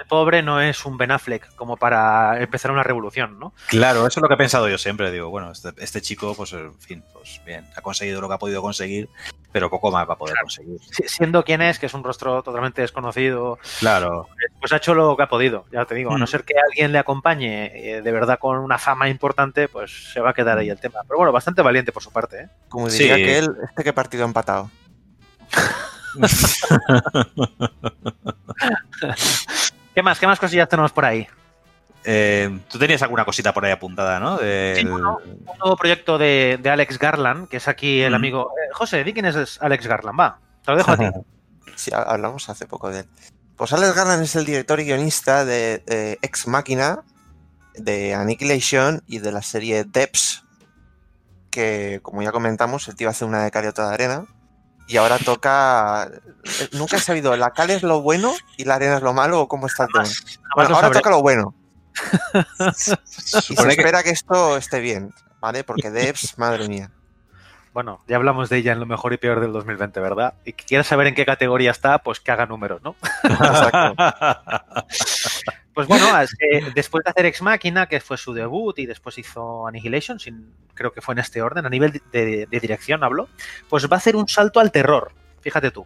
[0.01, 3.55] el pobre no es un Ben Affleck como para empezar una revolución, ¿no?
[3.69, 5.13] Claro, eso es lo que he pensado yo siempre.
[5.13, 8.39] Digo, bueno, este, este chico, pues en fin, pues bien, ha conseguido lo que ha
[8.39, 9.09] podido conseguir,
[9.55, 10.81] pero poco más va a poder conseguir.
[10.91, 14.27] Si- Siendo quien es, que es un rostro totalmente desconocido, Claro,
[14.59, 16.13] pues ha hecho lo que ha podido, ya te digo.
[16.13, 16.27] A no Mm.
[16.27, 20.31] ser que alguien le acompañe eh, de verdad con una fama importante, pues se va
[20.31, 21.03] a quedar ahí el tema.
[21.07, 22.49] Pero bueno, bastante valiente por su parte, ¿eh?
[22.69, 23.05] Como Sí.
[23.05, 24.69] diría que él, este que partido ha empatado.
[29.95, 30.19] ¿Qué más?
[30.19, 31.29] ¿Qué más cosillas tenemos por ahí?
[32.05, 34.37] Eh, tú tenías alguna cosita por ahí apuntada, ¿no?
[34.37, 38.17] Del- Sí, bueno, un nuevo proyecto de, de Alex Garland, que es aquí el Mm.
[38.17, 38.51] amigo.
[38.51, 40.39] Eh, José, di quién es Alex Garland, va.
[40.65, 41.05] Te lo dejo a ti.
[41.77, 43.07] Sí, ha- hablamos hace poco de él.
[43.57, 47.01] Pues Alex Garland es el director y guionista de, de Ex Machina,
[47.75, 50.45] de Annihilation y de la serie Depths,
[51.51, 54.27] que como ya comentamos, el tío hace una de cal y otra de arena.
[54.87, 56.11] Y ahora toca.
[56.45, 59.41] eh, Nunca he sabido, ¿la cal es lo bueno y la arena es lo malo
[59.41, 60.05] o cómo está el tema?
[60.55, 60.99] Bueno, ahora sabré.
[60.99, 61.55] toca lo bueno.
[62.15, 65.65] Y se que- espera que esto esté bien, ¿vale?
[65.65, 66.91] Porque Depths, madre mía.
[67.73, 70.35] Bueno, ya hablamos de ella en lo mejor y peor del 2020, ¿verdad?
[70.45, 72.95] Y que quieras saber en qué categoría está, pues que haga números, ¿no?
[73.25, 73.95] Exacto.
[75.75, 79.19] Pues bueno, es que después de hacer Ex Machina, que fue su debut, y después
[79.19, 83.03] hizo Annihilation, sin, creo que fue en este orden, a nivel de, de- de dirección
[83.03, 83.29] hablo,
[83.69, 85.11] pues va a hacer un salto al terror.
[85.41, 85.85] Fíjate tú.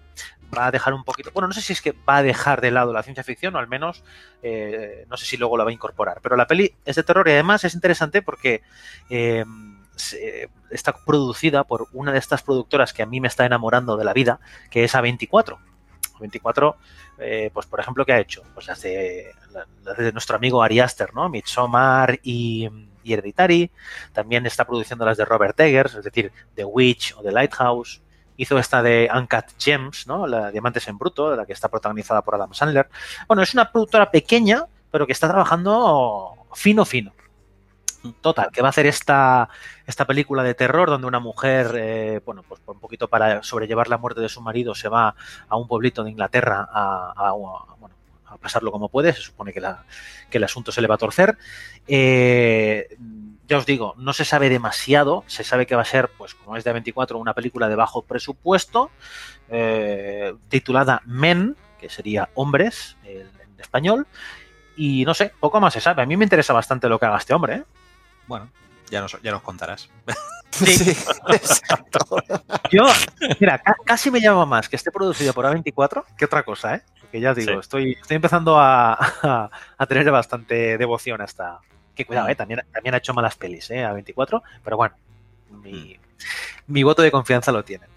[0.57, 1.31] Va a dejar un poquito.
[1.33, 3.59] Bueno, no sé si es que va a dejar de lado la ciencia ficción, o
[3.59, 4.03] al menos
[4.43, 6.21] eh, no sé si luego la va a incorporar.
[6.23, 8.63] Pero la peli es de terror y además es interesante porque
[9.11, 9.45] eh,
[10.71, 14.13] está producida por una de estas productoras que a mí me está enamorando de la
[14.13, 14.41] vida,
[14.71, 15.59] que es A24.
[16.21, 16.77] 24,
[17.19, 18.43] eh, pues por ejemplo, ¿qué ha hecho?
[18.55, 19.33] Pues las de,
[19.85, 21.29] las de nuestro amigo Ari Aster, ¿no?
[21.29, 22.69] Midsommar y,
[23.03, 23.71] y Hereditary.
[24.13, 28.03] También está produciendo las de Robert Eggers, es decir, The Witch o The Lighthouse.
[28.39, 30.27] Hizo esta de Uncut Gems, ¿no?
[30.27, 32.89] La Diamantes en Bruto, la que está protagonizada por Adam Sandler.
[33.27, 37.13] Bueno, es una productora pequeña, pero que está trabajando fino, fino.
[38.21, 39.49] Total, que va a hacer esta,
[39.85, 43.99] esta película de terror donde una mujer, eh, bueno, pues un poquito para sobrellevar la
[43.99, 45.17] muerte de su marido, se va
[45.49, 49.13] a un pueblito de Inglaterra a, bueno, a pasarlo como puede.
[49.13, 49.61] Se supone que,
[50.31, 51.37] que el asunto se le va a torcer.
[51.89, 52.97] Eh,
[53.49, 55.25] ya os digo, no se sabe demasiado.
[55.27, 58.03] Se sabe que va a ser, pues como es de 24, una película de bajo
[58.03, 58.91] presupuesto,
[59.49, 63.29] eh, titulada Men, que sería hombres en
[63.59, 64.07] español.
[64.77, 66.03] Y no sé, poco más se sabe.
[66.03, 67.55] A mí me interesa bastante lo que haga este hombre.
[67.55, 67.65] ¿eh?
[68.27, 68.49] Bueno,
[68.91, 69.89] ya nos, ya nos contarás.
[70.51, 70.91] Sí,
[71.29, 72.07] exacto.
[72.71, 72.85] Yo,
[73.39, 76.83] mira, ca- casi me llama más que esté producido por A24 que otra cosa, ¿eh?
[77.01, 77.59] Porque ya os digo, Sí.
[77.61, 78.93] estoy, estoy empezando a,
[79.23, 81.61] a, a tener bastante devoción hasta.
[81.99, 82.37] Que cuidado, ¿eh?
[82.37, 83.85] También, también ha hecho malas pelis, ¿eh?
[83.85, 84.95] A24, pero bueno,
[85.51, 85.99] mi,
[86.69, 87.89] mi voto de confianza lo tienen.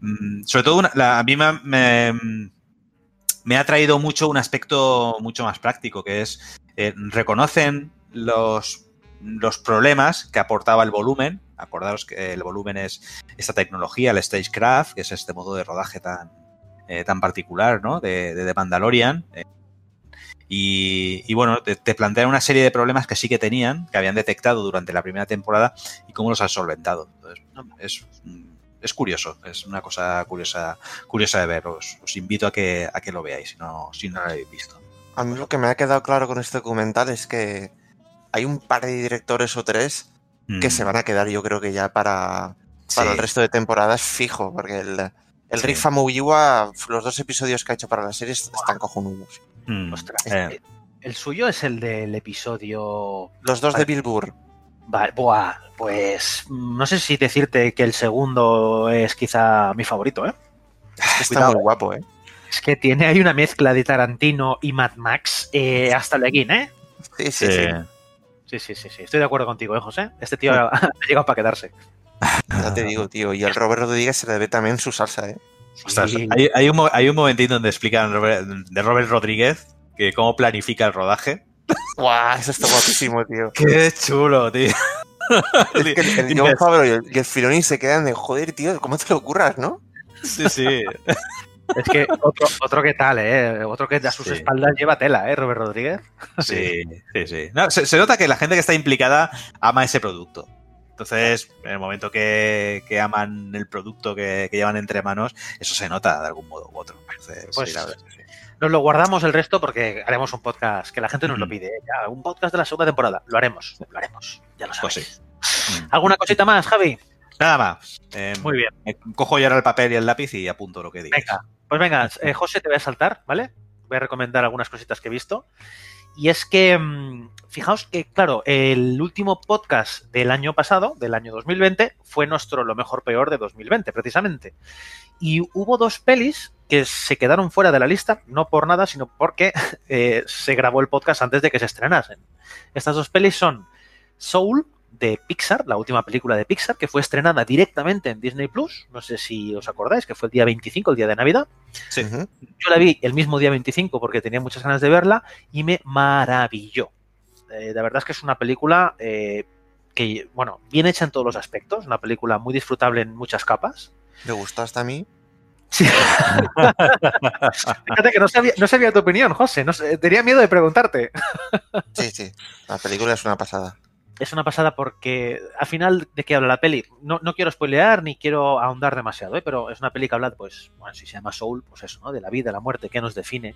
[0.00, 2.50] Mm, Sobre todo, una- la- a mí me, me,
[3.44, 6.40] me ha traído mucho un aspecto mucho más práctico, que es
[6.76, 8.85] eh, reconocen los,
[9.26, 11.40] los problemas que aportaba el volumen.
[11.56, 16.00] Acordaros que el volumen es esta tecnología, el Stagecraft, que es este modo de rodaje
[16.00, 16.30] tan,
[16.88, 18.00] eh, tan particular ¿no?
[18.00, 19.24] de, de Mandalorian.
[19.32, 19.44] eh,
[20.48, 23.98] y, y bueno, te, te plantean una serie de problemas que sí que tenían, que
[23.98, 25.74] habían detectado durante la primera temporada
[26.06, 27.08] y cómo los han solventado.
[27.16, 27.44] Entonces,
[27.78, 28.06] es,
[28.80, 31.66] es curioso, es una cosa curiosa, curiosa de ver.
[31.66, 34.80] Os, invito a que, a que lo veáis no, si no lo habéis visto.
[35.16, 37.72] A mí lo que me ha quedado claro con este documental es que
[38.36, 40.12] hay un par de directores o tres
[40.60, 42.54] que Mm, se van a quedar, yo creo que ya para,
[42.94, 43.12] para sí.
[43.12, 45.10] el resto de temporadas fijo, porque el,
[45.48, 45.74] el Sí.
[45.74, 49.40] Famuyiwa, los dos episodios que ha hecho para la serie están cojonudos.
[49.66, 50.60] Mm, Ostras, eh,
[51.00, 53.30] el suyo es el del episodio.
[53.42, 53.84] Los dos Vale.
[53.84, 54.34] de Bill Burr.
[54.86, 60.26] Vale, buah, pues mm, no sé si decirte que el segundo es quizá mi favorito,
[60.26, 60.34] ¿eh?
[61.20, 61.62] Está Cuidado, muy eh.
[61.62, 62.00] guapo, ¿eh?
[62.48, 66.46] Es que tiene ahí una mezcla de Tarantino y Mad Max eh, hasta el aquí,
[66.48, 66.70] ¿eh?
[67.16, 67.52] Sí, sí, sí.
[67.52, 67.62] sí.
[68.46, 69.02] Sí, sí, sí, sí.
[69.02, 70.10] Estoy de acuerdo contigo, ¿eh, José?
[70.20, 71.72] Este tío ha, ha llegado para quedarse.
[72.48, 73.34] Ya te digo, tío.
[73.34, 75.36] Y el Robert Rodríguez se le ve también su salsa, ¿eh?
[75.84, 79.66] Ostras, hay, hay un, hay un momentín donde explican Robert- de Robert Rodríguez
[79.96, 81.44] que cómo planifica el rodaje.
[81.96, 82.38] ¡Guau!
[82.38, 83.50] Eso está guapísimo, tío.
[83.54, 84.70] ¡Qué chulo, tío!
[85.74, 88.52] Es que el, el John Favreau y el, y el Filoni se quedan de joder,
[88.52, 89.82] tío, ¿cómo te lo ocurras, no?
[90.22, 90.82] Sí, sí.
[91.74, 93.64] Es que otro, otro que tal, ¿eh?
[93.64, 94.34] Otro que a sus Sí.
[94.34, 95.36] espaldas lleva tela, ¿eh?
[95.36, 96.00] Robert Rodríguez.
[96.38, 97.48] Sí, sí, sí.
[97.54, 100.46] No, se, se nota que la gente que está implicada ama ese producto.
[100.90, 105.74] Entonces, en el momento que, que aman el producto que, que llevan entre manos, eso
[105.74, 106.96] se nota de algún modo u otro.
[107.10, 108.20] Entonces, Pues sí, la verdad sí.
[108.58, 111.50] Nos lo guardamos el resto porque haremos un podcast que la gente nos lo Ujú.
[111.50, 111.66] pide.
[111.66, 111.80] ¿eh?
[111.86, 113.22] Ya, un podcast de la segunda temporada.
[113.26, 114.40] Lo haremos, lo haremos.
[114.58, 115.20] Ya lo Pues sabéis.
[115.42, 115.82] sí.
[115.82, 115.88] Mm.
[115.90, 116.98] ¿Alguna cosita más, Javi?
[117.38, 118.00] Nada más.
[118.14, 118.70] Eh, Muy bien.
[119.14, 121.20] Cojo yo ahora el papel y el lápiz y apunto lo que digas.
[121.20, 123.52] Venga, pues venga, eh, José, te voy a saltar, ¿vale?
[123.88, 125.46] Voy a recomendar algunas cositas que he visto.
[126.16, 131.32] Y es que, mm, fijaos que, claro, el último podcast del año pasado, del año
[131.32, 134.54] 2020, fue nuestro lo mejor peor de 2020, precisamente.
[135.20, 139.14] Y hubo dos pelis que se quedaron fuera de la lista, no por nada, sino
[139.18, 139.52] porque
[139.88, 142.18] eh, se grabó el podcast antes de que se estrenasen.
[142.74, 143.66] Estas dos pelis son
[144.16, 144.66] Soul,
[144.98, 148.86] de Pixar, la última película de Pixar, que fue estrenada directamente en Disney Plus.
[148.92, 151.48] No sé si os acordáis, que fue el día 25, el día de Navidad.
[151.90, 152.02] Sí.
[152.10, 155.80] Yo la vi el mismo día 25 porque tenía muchas ganas de verla y me
[155.84, 156.90] maravilló.
[157.50, 159.44] Eh, la verdad es que es una película eh,
[159.94, 163.92] que, bueno, bien hecha en todos los aspectos, una película muy disfrutable en muchas capas.
[164.24, 165.06] ¿Le gustó hasta a mí?
[165.68, 165.84] Sí.
[167.86, 169.64] Fíjate que no sabía, no sabía tu opinión, José.
[169.64, 171.10] No tenía miedo de preguntarte.
[171.92, 172.32] Sí, sí.
[172.68, 173.76] La película es una pasada.
[174.18, 178.02] Es una pasada porque al final de qué habla la peli, no, no quiero spoilear
[178.02, 179.42] ni quiero ahondar demasiado, ¿eh?
[179.42, 182.12] pero es una peli que habla, pues, bueno, si se llama Soul, pues eso, ¿no?
[182.12, 183.54] De la vida, la muerte, qué nos define.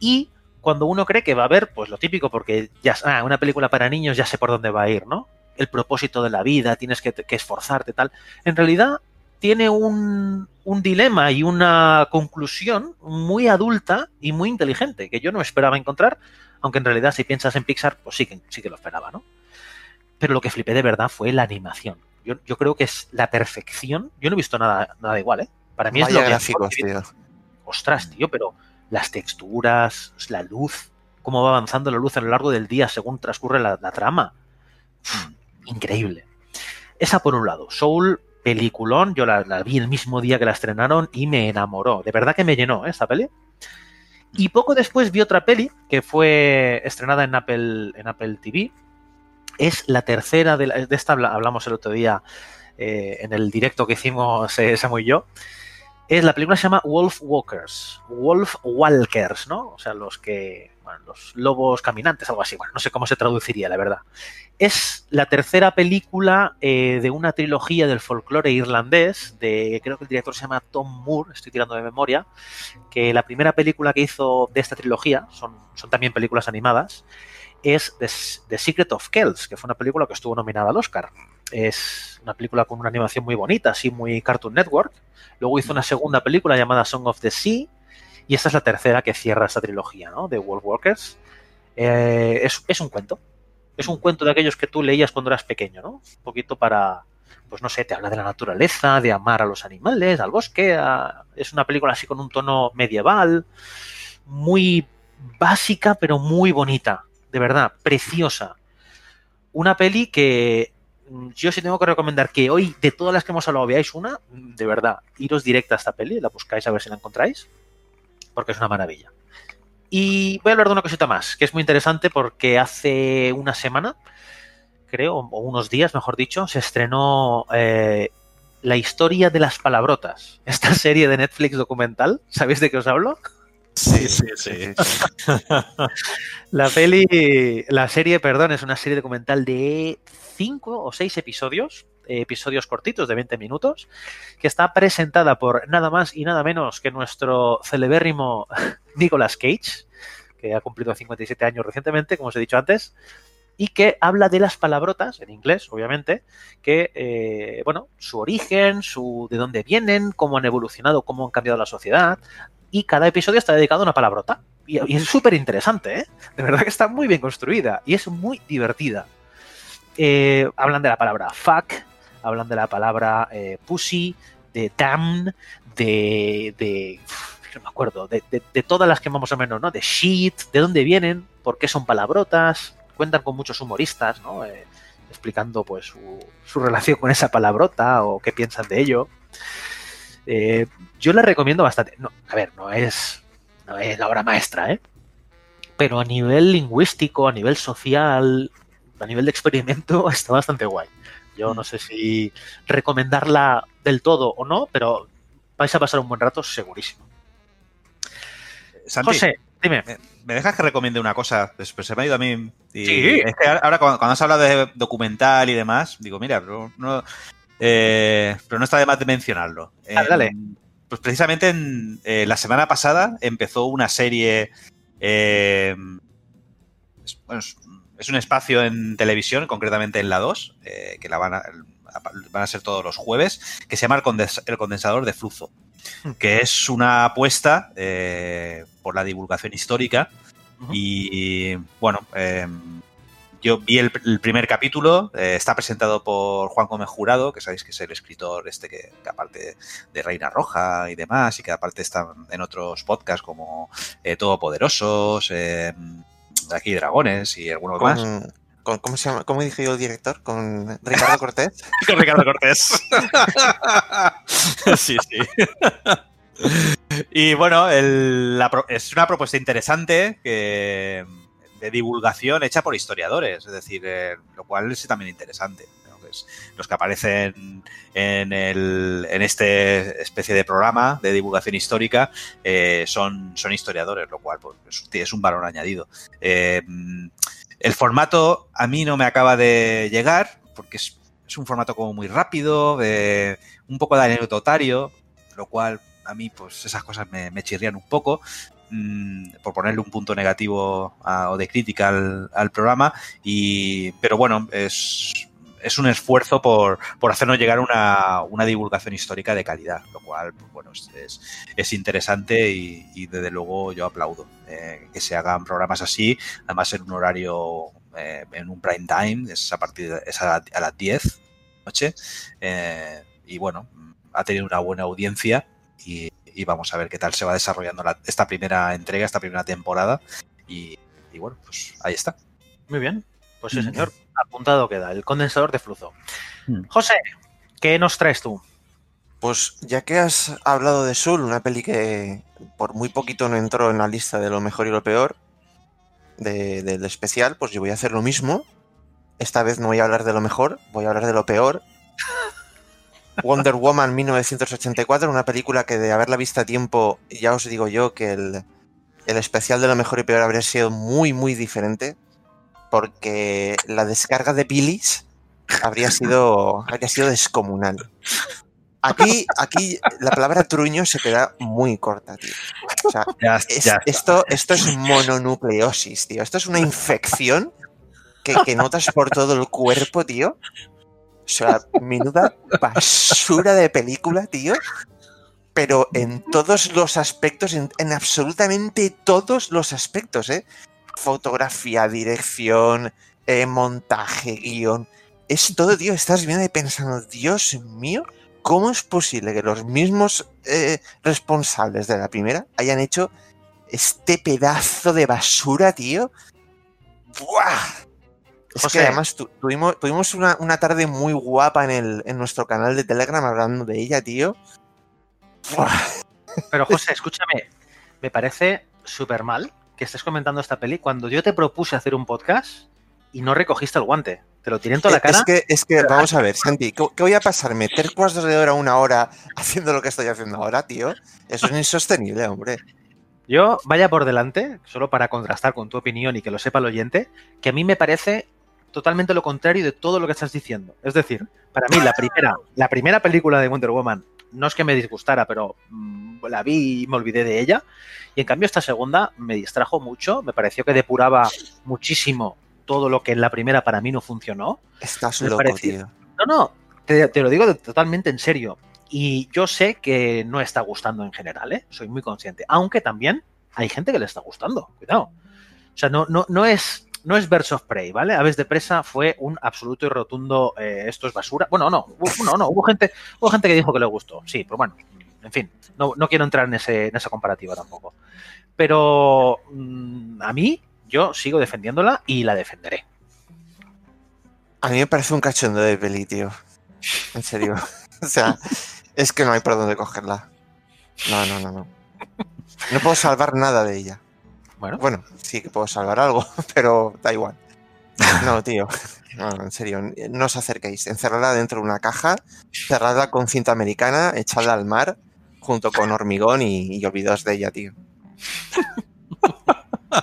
[0.00, 0.30] Y
[0.60, 3.68] cuando uno cree que va a ver, pues lo típico, porque ya ah, una película
[3.68, 5.28] para niños ya sé por dónde va a ir, ¿no?
[5.56, 8.10] El propósito de la vida, tienes que, que esforzarte, tal.
[8.44, 8.98] En realidad
[9.38, 15.40] tiene un, un, dilema y una conclusión muy adulta y muy inteligente, que yo no
[15.40, 16.18] esperaba encontrar,
[16.62, 19.22] aunque en realidad si piensas en Pixar, pues sí que, sí que lo esperaba, ¿no?
[20.24, 21.98] Pero lo que flipé de verdad fue la animación.
[22.24, 24.10] Yo, yo creo que es la perfección.
[24.22, 25.50] Yo no he visto nada, nada igual, ¿eh?
[25.76, 26.82] Para mí Vaya es lo gráficos, que...
[26.82, 27.02] tío.
[27.66, 28.54] Ostras, tío, pero
[28.88, 33.18] las texturas, la luz, cómo va avanzando la luz a lo largo del día según
[33.18, 34.32] transcurre la, la trama.
[35.66, 36.24] Increíble.
[36.98, 37.66] Esa por un lado.
[37.68, 42.00] Soul, peliculón, yo la, la, vi el mismo día que la estrenaron y me enamoró.
[42.02, 42.88] De verdad que me llenó ¿eh?
[42.88, 43.28] esta peli.
[44.32, 48.72] Y poco después vi otra peli que fue estrenada en Apple, en Apple TV.
[49.58, 52.22] Es la tercera de, la, de esta, hablamos el otro día
[52.76, 55.26] eh, en el directo que hicimos eh, Samu y yo.
[56.08, 58.00] Es, la película se llama Wolf Walkers.
[58.08, 59.68] Wolf Walkers, ¿no?
[59.68, 60.72] O sea, los que.
[61.06, 62.56] Los lobos caminantes, algo así.
[62.56, 64.00] Bueno, no sé cómo se traduciría, la verdad.
[64.58, 70.08] Es la tercera película eh, de una trilogía del folclore irlandés, de creo que el
[70.08, 72.26] director se llama Tom Moore, estoy tirando de memoria,
[72.90, 77.06] que la primera película que hizo de esta trilogía, son, son también películas animadas,
[77.64, 78.08] es The,
[78.48, 81.10] The Secret of Kells, que fue una película que estuvo nominada al Oscar.
[81.50, 84.92] Es una película con una animación muy bonita, así muy Cartoon Network.
[85.40, 87.66] Luego hizo una segunda película llamada Song of the Sea,
[88.26, 90.28] y esta es la tercera que cierra esta trilogía, ¿no?
[90.28, 91.18] De Wolf Walkers.
[91.76, 93.18] Eh, es, es un cuento,
[93.76, 95.90] es un cuento de aquellos que tú leías cuando eras pequeño, ¿no?
[95.90, 97.02] Un poquito para,
[97.48, 100.74] pues no sé, te habla de la naturaleza, de amar a los animales, al bosque.
[100.74, 101.24] A...
[101.36, 103.44] Es una película así con un tono medieval,
[104.26, 104.86] muy
[105.38, 107.04] básica, pero muy bonita.
[107.34, 108.54] De verdad, preciosa.
[109.52, 110.72] Una peli que
[111.34, 114.20] yo sí tengo que recomendar que hoy, de todas las que hemos hablado, veáis una,
[114.30, 117.48] de verdad, iros directa a esta peli, la buscáis a ver si la encontráis,
[118.34, 119.10] porque es una maravilla.
[119.90, 123.54] Y voy a hablar de una cosita más, que es muy interesante porque hace una
[123.54, 123.96] semana,
[124.86, 128.10] creo, o unos días, mejor dicho, se estrenó eh,
[128.62, 130.40] La historia de las palabrotas.
[130.46, 133.18] Esta serie de Netflix documental, ¿sabéis de qué os hablo?
[133.84, 134.74] Sí, sí, sí.
[136.50, 139.98] la peli, la serie, perdón, es una serie documental de
[140.36, 143.88] cinco o seis episodios, episodios cortitos de 20 minutos,
[144.38, 148.46] que está presentada por nada más y nada menos que nuestro celebérrimo
[148.96, 149.86] Nicolas Cage,
[150.38, 152.94] que ha cumplido 57 años recientemente, como os he dicho antes,
[153.56, 156.24] y que habla de las palabrotas, en inglés, obviamente,
[156.60, 161.58] que, eh, bueno, su origen, su de dónde vienen, cómo han evolucionado, cómo han cambiado
[161.58, 162.18] la sociedad,
[162.74, 164.40] y cada episodio está dedicado a una palabrota.
[164.66, 166.06] Y, y es súper interesante, ¿eh?
[166.36, 169.06] De verdad que está muy bien construida y es muy divertida.
[169.96, 171.72] Eh, hablan de la palabra fuck,
[172.20, 174.16] hablan de la palabra eh, pussy,
[174.52, 175.32] de damn,
[175.76, 176.98] de, de
[177.54, 179.70] no me acuerdo, de, de, de, todas las que más o menos, ¿no?
[179.70, 184.44] De shit, de dónde vienen, por qué son palabrotas, cuentan con muchos humoristas, ¿no?
[184.44, 184.66] Eh,
[185.10, 189.08] explicando pues su, su, relación con esa palabrota o qué piensan de ello.
[190.26, 190.66] Eh,
[191.00, 191.94] yo la recomiendo bastante.
[191.98, 193.22] No, a ver, no es,
[193.66, 194.80] no es la obra maestra, ¿eh?
[195.76, 198.50] Pero a nivel lingüístico, a nivel social,
[199.00, 200.88] a nivel de experimento, está bastante guay.
[201.36, 202.32] Yo no sé si
[202.66, 205.08] recomendarla del todo o no, pero
[205.56, 207.04] vais a pasar un buen rato segurísimo.
[208.86, 209.82] Santi, José, dime.
[209.84, 211.52] ¿me, ¿Me dejas que recomiende una cosa?
[211.58, 212.50] Después se me ha ido a mí.
[212.72, 213.20] Y Sí.
[213.24, 217.02] Es que ahora cuando, cuando has hablado de documental y demás, digo, mira, pero no,
[217.60, 219.72] eh, pero no está de más de mencionarlo.
[219.94, 220.32] Ah, dale.
[220.88, 224.50] Pues precisamente en, eh, la semana pasada empezó una serie.
[225.00, 225.74] eh,
[227.04, 227.56] es, bueno, es-
[227.98, 231.42] es un espacio en televisión, concretamente en la 2, eh, que la van a,
[232.30, 234.02] van a ser todos los jueves, que se llama
[234.46, 235.50] El, Condensador de Flujo,
[236.18, 240.08] que es una apuesta eh, por la divulgación histórica.
[240.72, 242.46] Y bueno, eh,
[243.44, 247.62] yo vi el, el primer capítulo, eh, está presentado por Juan Gómez Jurado, que sabéis
[247.62, 249.56] que es el escritor este que, que aparte
[249.92, 253.70] de Reina Roja y demás, y que aparte está en otros podcasts como
[254.02, 255.72] eh, Todopoderosos, eh,
[256.52, 258.00] Aquí Dragones y algunos más.
[258.00, 258.32] Con,
[258.62, 259.24] con- ¿Cómo se llama?
[259.24, 260.22] ¿Cómo dije yo el director?
[260.22, 261.62] ¿Con Ricardo Cortés?
[261.86, 262.80] con Ricardo Cortés.
[264.76, 265.18] sí, sí.
[267.10, 271.04] Y bueno, el- la pro- es una propuesta interesante que,
[271.64, 275.66] de divulgación hecha por historiadores, es decir, eh, lo cual es también interesante.
[276.58, 282.10] los que aparecen en, el, en este especie de programa de divulgación histórica
[282.44, 285.88] eh, son, historiadores, lo cual pues, es, un valor añadido.
[286.20, 286.60] Eh,
[287.60, 290.98] El formato a mí no me acaba de llegar porque es,
[291.38, 294.92] un formato como muy rápido, un poco de anecdotario,
[295.34, 298.20] lo cual a mí pues esas cosas me, me chirrían un poco
[298.74, 304.16] mm, por ponerle un punto negativo a, o de crítica al, al, programa y pero
[304.16, 305.28] bueno es,
[305.62, 310.34] es un esfuerzo por, por hacernos llegar una, una, divulgación histórica de calidad lo cual
[310.34, 311.20] pues, bueno es, es,
[311.56, 316.72] es interesante y, y, desde luego yo aplaudo eh, que se hagan programas así además
[316.72, 317.66] en un horario
[317.96, 321.20] eh, en un prime time es a partir de, es a, a las 10
[321.64, 321.94] noche
[322.40, 323.68] eh, y bueno
[324.12, 325.46] ha tenido una buena audiencia
[325.84, 329.20] y, y, vamos a ver qué tal se va desarrollando la, esta primera entrega, esta
[329.20, 330.00] primera temporada.
[330.48, 330.78] Y,
[331.12, 332.16] y, bueno, pues ahí está.
[332.68, 333.04] Muy bien.
[333.40, 333.92] Pues sí, señor.
[334.16, 335.92] Apuntado queda, el condensador de flujo.
[336.68, 336.94] José,
[337.60, 338.40] ¿qué nos traes tú?
[339.20, 342.22] Pues ya que has hablado de Soul, una peli que
[342.56, 345.16] por muy poquito no entró en la lista de lo mejor y lo peor
[346.16, 348.44] de, del especial, pues yo voy a hacer lo mismo.
[349.18, 351.62] Esta vez no voy a hablar de lo mejor, voy a hablar de lo peor.
[353.22, 357.94] Wonder Woman 1984, una película que de haberla visto a tiempo, ya os digo yo
[357.94, 358.44] que el,
[359.06, 361.96] el, especial de lo mejor y peor habría sido muy, muy diferente,
[362.70, 365.06] porque la descarga de Pilis
[365.62, 367.90] habría sido, habría sido descomunal.
[368.82, 372.34] Aquí, aquí la palabra truño se queda muy corta, tío.
[372.84, 373.80] O sea, ya, es, ya.
[373.86, 376.22] Esto, esto es mononucleosis, tío.
[376.22, 377.50] Esto es una infección
[378.22, 380.36] que, que notas por todo el cuerpo, tío.
[381.24, 384.54] O sea, menuda basura de película, tío.
[385.54, 390.44] Pero en todos los aspectos, en, en, absolutamente todos los aspectos, ¿eh?
[390.96, 392.92] Fotografía, dirección,
[393.26, 394.88] eh, montaje, guion.
[395.28, 395.94] Es todo, tío.
[395.94, 398.04] Estás viendo y pensando, Dios mío,
[398.42, 403.10] ¿cómo es posible que los mismos eh, responsables de la primera hayan hecho
[403.68, 406.12] este pedazo de basura, tío?
[407.18, 407.93] ¡Buah!
[408.54, 408.78] Es José.
[408.78, 412.76] que además tu, tuvimos, tuvimos una, una, tarde muy guapa en, el, en nuestro canal
[412.76, 414.36] de Telegram hablando de ella, tío.
[416.50, 417.50] Pero José, escúchame,
[418.00, 422.06] me parece súper mal que estés comentando esta peli cuando yo te propuse hacer un
[422.06, 422.68] podcast
[423.12, 424.22] y no recogiste el guante.
[424.42, 425.18] Te lo tiré en toda la cara.
[425.18, 427.68] Es que, es que vamos a ver, Santi, ¿qué, ¿qué voy a pasarme?
[427.68, 430.94] ¿Tres cuartos de hora, una hora haciendo lo que estoy haciendo ahora, tío?
[431.28, 432.58] Eso es insostenible, hombre.
[433.26, 436.66] Yo, vaya por delante, solo para contrastar con tu opinión y que lo sepa el
[436.66, 437.08] oyente,
[437.40, 438.28] que a mí me parece
[438.74, 440.74] totalmente lo contrario de todo lo que estás diciendo.
[440.82, 444.64] Es decir, para mí la primera, la primera película de Wonder Woman no es que
[444.64, 447.62] me disgustara, pero mmm, la vi y me olvidé de ella.
[448.16, 451.30] Y en cambio esta segunda me distrajo mucho, me pareció que depuraba
[451.64, 454.58] muchísimo todo lo que en la primera para mí no funcionó.
[454.80, 455.72] Estás me loco, pareció...
[455.72, 455.90] tío.
[456.18, 456.52] No, no,
[456.84, 458.58] te, te, lo digo totalmente en serio.
[458.90, 461.64] Y yo sé que no está gustando en general, ¿eh?
[461.70, 462.44] soy muy consciente.
[462.48, 463.22] Aunque también
[463.54, 465.10] hay gente que le está gustando, cuidado.
[465.74, 468.14] O sea, no, no, no es no es Birds of Prey, ¿vale?
[468.14, 471.46] Aves de presa fue un absoluto y rotundo eh, esto es basura.
[471.50, 471.86] Bueno, no,
[472.24, 474.74] no, no, hubo gente, hubo gente que dijo que le gustó, sí, pero bueno,
[475.22, 477.94] en fin, no, no quiero entrar en, ese, en esa comparativa tampoco.
[478.56, 482.84] Pero mmm, a mí, yo sigo defendiéndola y la defenderé.
[484.60, 486.30] A mí me parece un cachondo de peli, tío.
[487.14, 487.54] En serio.
[488.02, 488.38] o sea,
[488.94, 490.28] es que no hay por dónde cogerla.
[491.10, 491.66] No, no, no, no.
[492.72, 494.00] No puedo salvar nada de ella.
[494.64, 494.78] Bueno.
[494.78, 496.24] bueno, sí que puedo salvar algo,
[496.54, 497.34] pero da igual.
[498.24, 498.66] No, tío.
[499.16, 500.86] No, en serio, no os acerquéis.
[500.86, 502.16] Encerrarla dentro de una caja,
[502.50, 504.96] cerrarla con cinta americana, echadla al mar,
[505.38, 507.72] junto con hormigón y, y olvidaos de ella, tío.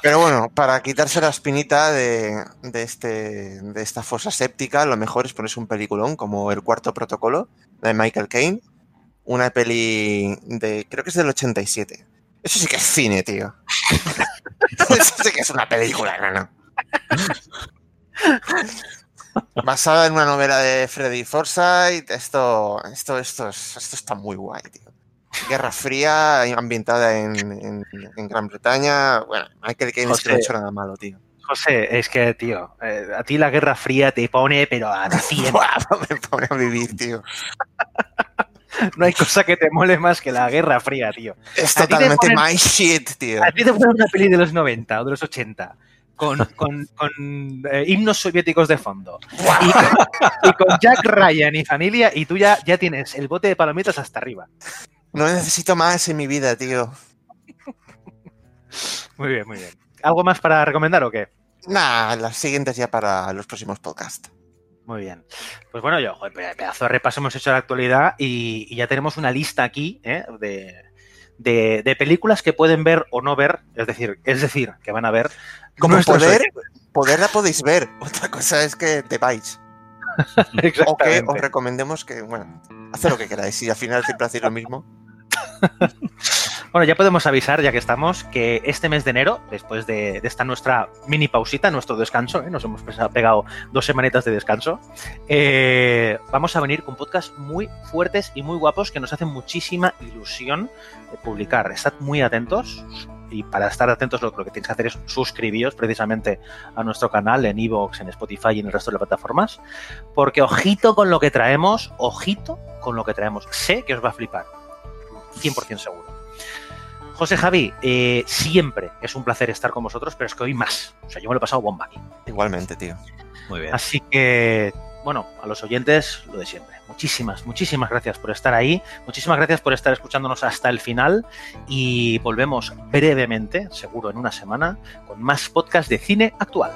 [0.02, 5.26] Pero bueno, para quitarse la espinita de, de, este, de esta fosa séptica, lo mejor
[5.26, 7.50] es ponerse un peliculón como El Cuarto Protocolo
[7.82, 8.62] de Michael Caine.
[9.26, 10.88] Una peli de.
[10.90, 12.06] creo que es del 87.
[12.44, 13.54] Eso sí que es cine, tío.
[15.24, 16.50] Sí que es una película, no, no.
[19.64, 24.92] Basada en una novela de Freddy Forsyth, esto, esto, esto, esto está muy guay, tío.
[25.48, 27.86] Guerra Fría, ambientada en, en,
[28.18, 29.22] en Gran Bretaña.
[29.22, 31.18] Bueno, Michael Caine es que no ha hecho nada malo, tío.
[31.44, 35.54] José, es que, tío, eh, a ti la Guerra Fría te pone, pero a 100.
[36.10, 37.24] me pone a vivir, tío.
[38.98, 41.36] no hay cosa que te mole más que la Guerra Fría, tío.
[41.56, 43.44] Es totalmente ponen, my shit, tío.
[43.44, 45.76] A ti te ponen una peli de los 90 o de los 80
[46.16, 47.12] con, con, con
[47.72, 49.84] eh, himnos soviéticos de fondo y con,
[50.44, 53.98] y con, Jack Ryan y familia y tú ya, ya tienes el bote de palomitas
[53.98, 54.48] hasta arriba.
[55.14, 56.92] No necesito más en mi vida, tío.
[59.18, 59.72] Muy bien, muy bien.
[60.04, 61.28] ¿Algo más para recomendar o qué?
[61.68, 64.32] Nah, las siguientes ya para los próximos podcasts.
[64.86, 65.24] Muy bien.
[65.72, 69.18] Pues bueno, yo, joder, pedazo de repaso hemos hecho la actualidad y, y ya tenemos
[69.18, 70.26] una lista aquí ¿eh?
[70.40, 70.84] de,
[71.38, 75.06] de, de, películas que pueden ver o no ver, es decir, es decir, que van
[75.06, 75.30] a ver.
[75.80, 76.42] Como poder,
[76.92, 77.90] poderla podéis ver.
[78.02, 79.60] Otra cosa es que te vais.
[80.86, 82.62] O que os recomendemos que, bueno,
[82.94, 84.86] haced lo que queráis y al final siempre hacéis lo mismo.
[86.72, 90.46] Bueno, ya podemos avisar, ya que estamos, que este mes de enero, después de, esta
[90.46, 92.50] nuestra mini pausita, nuestro descanso, ¿eh?
[92.50, 92.82] nos hemos
[93.14, 93.44] pegado
[93.74, 94.80] dos semanitas de descanso,
[95.28, 99.96] eh, vamos a venir con podcasts muy fuertes y muy guapos que nos hacen muchísima
[100.00, 100.70] ilusión
[101.26, 101.70] publicar.
[101.74, 102.86] Estad muy atentos
[103.30, 106.40] y para estar atentos lo, lo que tenéis que hacer es suscribiros precisamente
[106.74, 109.60] a nuestro canal en Evox, en Spotify y en el resto de las plataformas,
[110.16, 113.46] porque ojito con lo que traemos, ojito con lo que traemos.
[113.52, 114.46] Sé que os va a flipar,
[115.36, 116.11] 100% seguro.
[117.22, 120.96] José Javi, eh, siempre es un placer estar con vosotros, pero es que hoy más.
[121.06, 122.00] O sea, yo me lo he pasado bomba aquí.
[122.26, 122.96] Igualmente, tío.
[123.48, 123.76] Muy bien.
[123.76, 124.74] Así que,
[125.06, 126.78] bueno, a los oyentes, lo de siempre.
[126.88, 128.82] Muchísimas, muchísimas gracias por estar ahí.
[129.06, 131.24] Muchísimas gracias por estar escuchándonos hasta el final.
[131.68, 136.72] Y volvemos brevemente, seguro en una semana, con más podcast de cine actual.